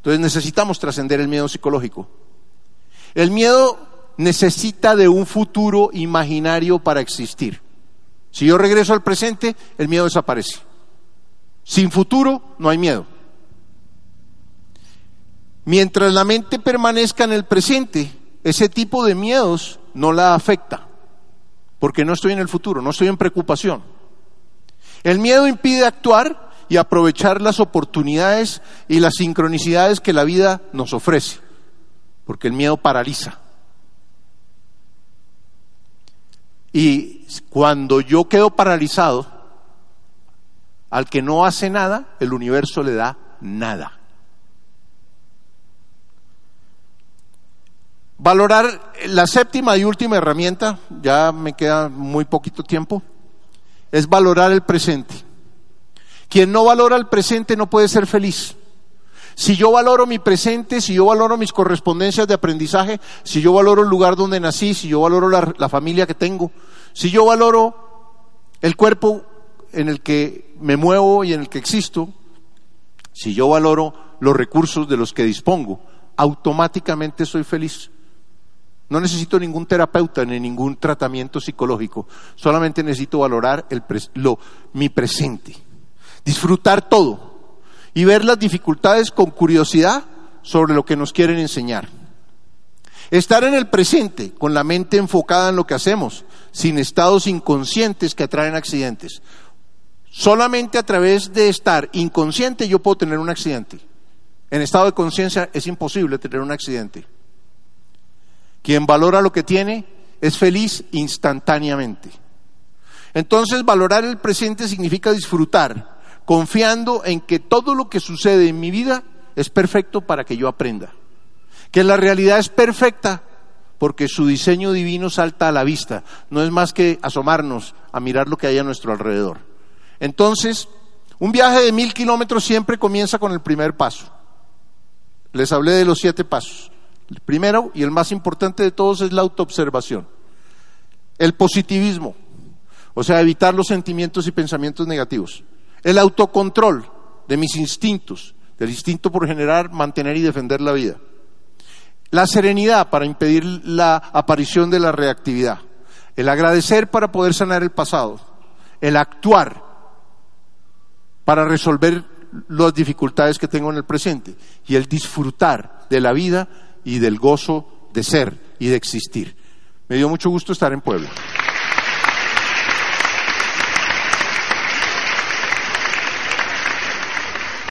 Entonces 0.01 0.21
necesitamos 0.21 0.79
trascender 0.79 1.21
el 1.21 1.29
miedo 1.29 1.47
psicológico. 1.47 2.09
El 3.15 3.31
miedo 3.31 3.79
necesita 4.17 4.97
de 4.97 5.09
un 5.09 5.27
futuro 5.27 5.91
imaginario 5.93 6.79
para 6.79 7.01
existir. 7.01 7.61
Si 8.31 8.47
yo 8.47 8.57
regreso 8.57 8.95
al 8.95 9.03
presente, 9.03 9.55
el 9.77 9.89
miedo 9.89 10.05
desaparece. 10.05 10.61
Sin 11.65 11.91
futuro 11.91 12.55
no 12.59 12.71
hay 12.71 12.79
miedo. 12.79 13.07
Mientras 15.67 16.13
la 16.15 16.25
mente 16.25 16.59
permanezca 16.59 17.25
en 17.25 17.33
el 17.33 17.45
presente, 17.45 18.11
ese 18.43 18.71
tipo 18.71 19.05
de 19.05 19.15
miedos 19.15 19.81
no 19.93 20.13
la 20.13 20.35
afecta, 20.35 20.89
porque 21.79 22.07
no 22.07 22.15
estoy 22.15 22.33
en 22.33 22.39
el 22.39 22.49
futuro, 22.49 22.81
no 22.81 22.91
estoy 22.91 23.09
en 23.09 23.19
preocupación. 23.19 23.83
El 25.03 25.19
miedo 25.19 25.47
impide 25.47 25.85
actuar 25.85 26.50
y 26.71 26.77
aprovechar 26.77 27.43
las 27.43 27.59
oportunidades 27.59 28.63
y 28.87 29.01
las 29.01 29.15
sincronicidades 29.17 30.01
que 30.01 30.13
la 30.13 30.23
vida 30.23 30.63
nos 30.73 30.95
ofrece, 30.95 31.41
porque 32.25 32.47
el 32.47 32.55
miedo 32.55 32.77
paraliza. 32.77 33.41
Y 36.73 37.27
cuando 37.51 38.01
yo 38.01 38.29
quedo 38.29 38.51
paralizado, 38.51 39.27
al 40.91 41.11
que 41.11 41.23
no 41.23 41.45
hace 41.45 41.71
nada, 41.71 42.15
el 42.21 42.33
universo 42.33 42.85
le 42.85 42.95
da 42.95 43.19
nada. 43.41 43.99
Valorar 48.17 48.93
la 49.09 49.27
séptima 49.27 49.77
y 49.77 49.83
última 49.83 50.19
herramienta, 50.19 50.79
ya 51.03 51.33
me 51.33 51.55
queda 51.55 51.89
muy 51.89 52.27
poquito 52.27 52.63
tiempo, 52.63 53.03
es 53.91 54.09
valorar 54.09 54.53
el 54.53 54.63
presente. 54.63 55.30
Quien 56.31 56.53
no 56.53 56.65
valora 56.65 56.97
el 56.97 57.09
presente 57.09 57.57
no 57.57 57.69
puede 57.69 57.89
ser 57.89 58.07
feliz. 58.07 58.55
Si 59.35 59.57
yo 59.57 59.73
valoro 59.73 60.07
mi 60.07 60.21
presente, 60.21 60.81
si 60.81 60.95
yo 60.95 61.07
valoro 61.07 61.37
mis 61.37 61.53
correspondencias 61.53 62.29
de 62.29 62.35
aprendizaje, 62.35 63.01
si 63.25 63.41
yo 63.41 63.53
valoro 63.53 63.83
el 63.83 63.89
lugar 63.89 64.15
donde 64.15 64.39
nací, 64.39 64.73
si 64.73 64.87
yo 64.87 65.01
valoro 65.01 65.29
la, 65.29 65.69
familia 65.69 66.07
que 66.07 66.15
tengo, 66.15 66.53
si 66.93 67.11
yo 67.11 67.25
valoro 67.25 67.75
el 68.61 68.77
cuerpo 68.77 69.25
en 69.73 69.89
el 69.89 70.03
que 70.03 70.55
me 70.61 70.77
muevo 70.77 71.25
y 71.25 71.33
en 71.33 71.41
el 71.41 71.49
que 71.49 71.59
existo, 71.59 72.11
si 73.13 73.35
yo 73.35 73.49
valoro 73.49 73.93
los 74.21 74.37
recursos 74.37 74.89
de 74.89 74.97
los 74.97 75.13
que 75.13 75.25
dispongo, 75.25 75.81
automáticamente 76.17 77.27
soy 77.27 77.43
feliz. 77.43 77.91
No 78.89 79.01
necesito 79.01 79.37
ningún 79.41 79.67
terapeuta 79.67 80.25
ni 80.25 80.39
ningún 80.39 80.77
tratamiento 80.77 81.41
psicológico. 81.41 82.07
Solamente 82.37 82.85
necesito 82.85 83.19
valorar 83.19 83.67
el 83.71 83.83
lo, 84.15 84.39
mi 84.75 84.91
presente. 84.91 85.70
Disfrutar 86.25 86.89
todo. 86.89 87.59
Y 87.95 88.05
ver 88.05 88.25
las 88.25 88.39
dificultades 88.39 89.11
con 89.11 89.31
curiosidad 89.31 90.05
sobre 90.43 90.75
lo 90.75 90.85
que 90.85 90.97
nos 90.97 91.13
quieren 91.13 91.39
enseñar. 91.39 91.89
Estar 93.11 93.43
en 93.43 93.55
el 93.55 93.69
presente, 93.69 94.33
con 94.33 94.55
la 94.55 94.63
mente 94.63 94.97
enfocada 94.97 95.49
en 95.49 95.57
lo 95.57 95.67
que 95.67 95.75
hacemos, 95.75 96.25
sin 96.53 96.79
estados 96.79 97.27
inconscientes 97.27 98.15
que 98.15 98.23
atraen 98.23 98.55
accidentes. 98.55 99.21
Solamente 100.11 100.79
a 100.79 100.85
través 100.85 101.33
de 101.33 101.49
estar 101.49 101.89
inconsciente 101.93 102.69
yo 102.69 102.81
puedo 102.81 102.99
tener 102.99 103.19
un 103.19 103.29
accidente. 103.29 103.81
En 104.51 104.63
estado 104.63 104.87
de 104.87 104.93
conciencia 104.93 105.51
es 105.53 105.67
imposible 105.67 106.19
tener 106.19 106.41
un 106.41 106.51
accidente. 106.51 107.05
Quien 108.63 108.87
valora 108.87 109.23
lo 109.23 109.33
que 109.33 109.43
tiene 109.43 109.87
es 110.21 110.37
feliz 110.37 110.85
instantáneamente. 110.93 112.11
Entonces, 113.15 113.65
valorar 113.65 114.05
el 114.05 114.19
presente 114.19 114.69
significa 114.69 115.13
disfrutar, 115.13 116.00
confiando 116.31 117.03
en 117.05 117.21
que 117.21 117.41
todo 117.41 117.75
lo 117.75 117.91
que 117.91 117.99
sucede 117.99 118.47
en 118.47 118.61
mi 118.61 118.71
vida 118.71 119.03
es 119.35 119.51
perfecto 119.51 120.03
para 120.03 120.23
que 120.23 120.37
yo 120.37 120.47
aprenda. 120.47 120.93
Que 121.73 121.83
la 121.83 121.97
realidad 121.97 122.39
es 122.39 122.49
perfecta 122.49 123.25
porque 123.79 124.07
su 124.07 124.29
diseño 124.29 124.71
divino 124.71 125.11
salta 125.11 125.49
a 125.49 125.53
la 125.53 125.65
vista, 125.65 126.05
no 126.31 126.41
es 126.41 126.53
más 126.53 126.73
que 126.73 127.01
asomarnos 127.03 127.75
a 127.91 127.99
mirar 127.99 128.29
lo 128.29 128.39
que 128.39 128.47
hay 128.47 128.59
a 128.59 128.63
nuestro 128.63 128.93
alrededor. 128.93 129.39
Entonces, 129.99 130.69
un 131.19 131.33
viaje 131.33 131.63
de 131.63 131.73
mil 131.73 131.93
kilómetros 131.93 132.45
siempre 132.45 132.79
comienza 132.79 133.19
con 133.19 133.33
el 133.33 133.41
primer 133.41 133.77
paso. 133.77 134.09
Les 135.33 135.51
hablé 135.51 135.73
de 135.73 135.85
los 135.85 135.99
siete 135.99 136.23
pasos. 136.23 136.71
El 137.11 137.19
primero 137.19 137.73
y 137.75 137.83
el 137.83 137.91
más 137.91 138.13
importante 138.13 138.63
de 138.63 138.71
todos 138.71 139.01
es 139.01 139.11
la 139.11 139.23
autoobservación. 139.23 140.07
El 141.19 141.35
positivismo, 141.35 142.15
o 142.95 143.03
sea, 143.03 143.21
evitar 143.21 143.53
los 143.53 143.67
sentimientos 143.67 144.29
y 144.29 144.31
pensamientos 144.31 144.87
negativos. 144.87 145.43
El 145.83 145.99
autocontrol 145.99 146.91
de 147.29 147.37
mis 147.37 147.57
instintos, 147.57 148.35
del 148.59 148.71
instinto 148.71 149.11
por 149.11 149.27
generar, 149.27 149.73
mantener 149.73 150.17
y 150.17 150.23
defender 150.23 150.61
la 150.61 150.73
vida. 150.73 150.97
La 152.11 152.27
serenidad 152.27 152.91
para 152.91 153.07
impedir 153.07 153.45
la 153.65 153.97
aparición 153.97 154.69
de 154.71 154.81
la 154.81 154.93
reactividad. 154.93 155.61
El 156.17 156.29
agradecer 156.29 156.91
para 156.91 157.13
poder 157.13 157.35
sanar 157.35 157.63
el 157.63 157.71
pasado. 157.71 158.21
El 158.81 158.97
actuar 158.97 159.63
para 161.25 161.45
resolver 161.45 162.05
las 162.49 162.75
dificultades 162.75 163.39
que 163.39 163.49
tengo 163.49 163.71
en 163.71 163.77
el 163.77 163.85
presente. 163.85 164.35
Y 164.67 164.75
el 164.75 164.87
disfrutar 164.87 165.87
de 165.89 166.01
la 166.01 166.13
vida 166.13 166.49
y 166.85 166.99
del 166.99 167.19
gozo 167.19 167.89
de 167.93 168.03
ser 168.03 168.57
y 168.59 168.67
de 168.67 168.77
existir. 168.77 169.37
Me 169.89 169.97
dio 169.97 170.09
mucho 170.09 170.31
gusto 170.31 170.53
estar 170.53 170.73
en 170.73 170.81
Puebla. 170.81 171.11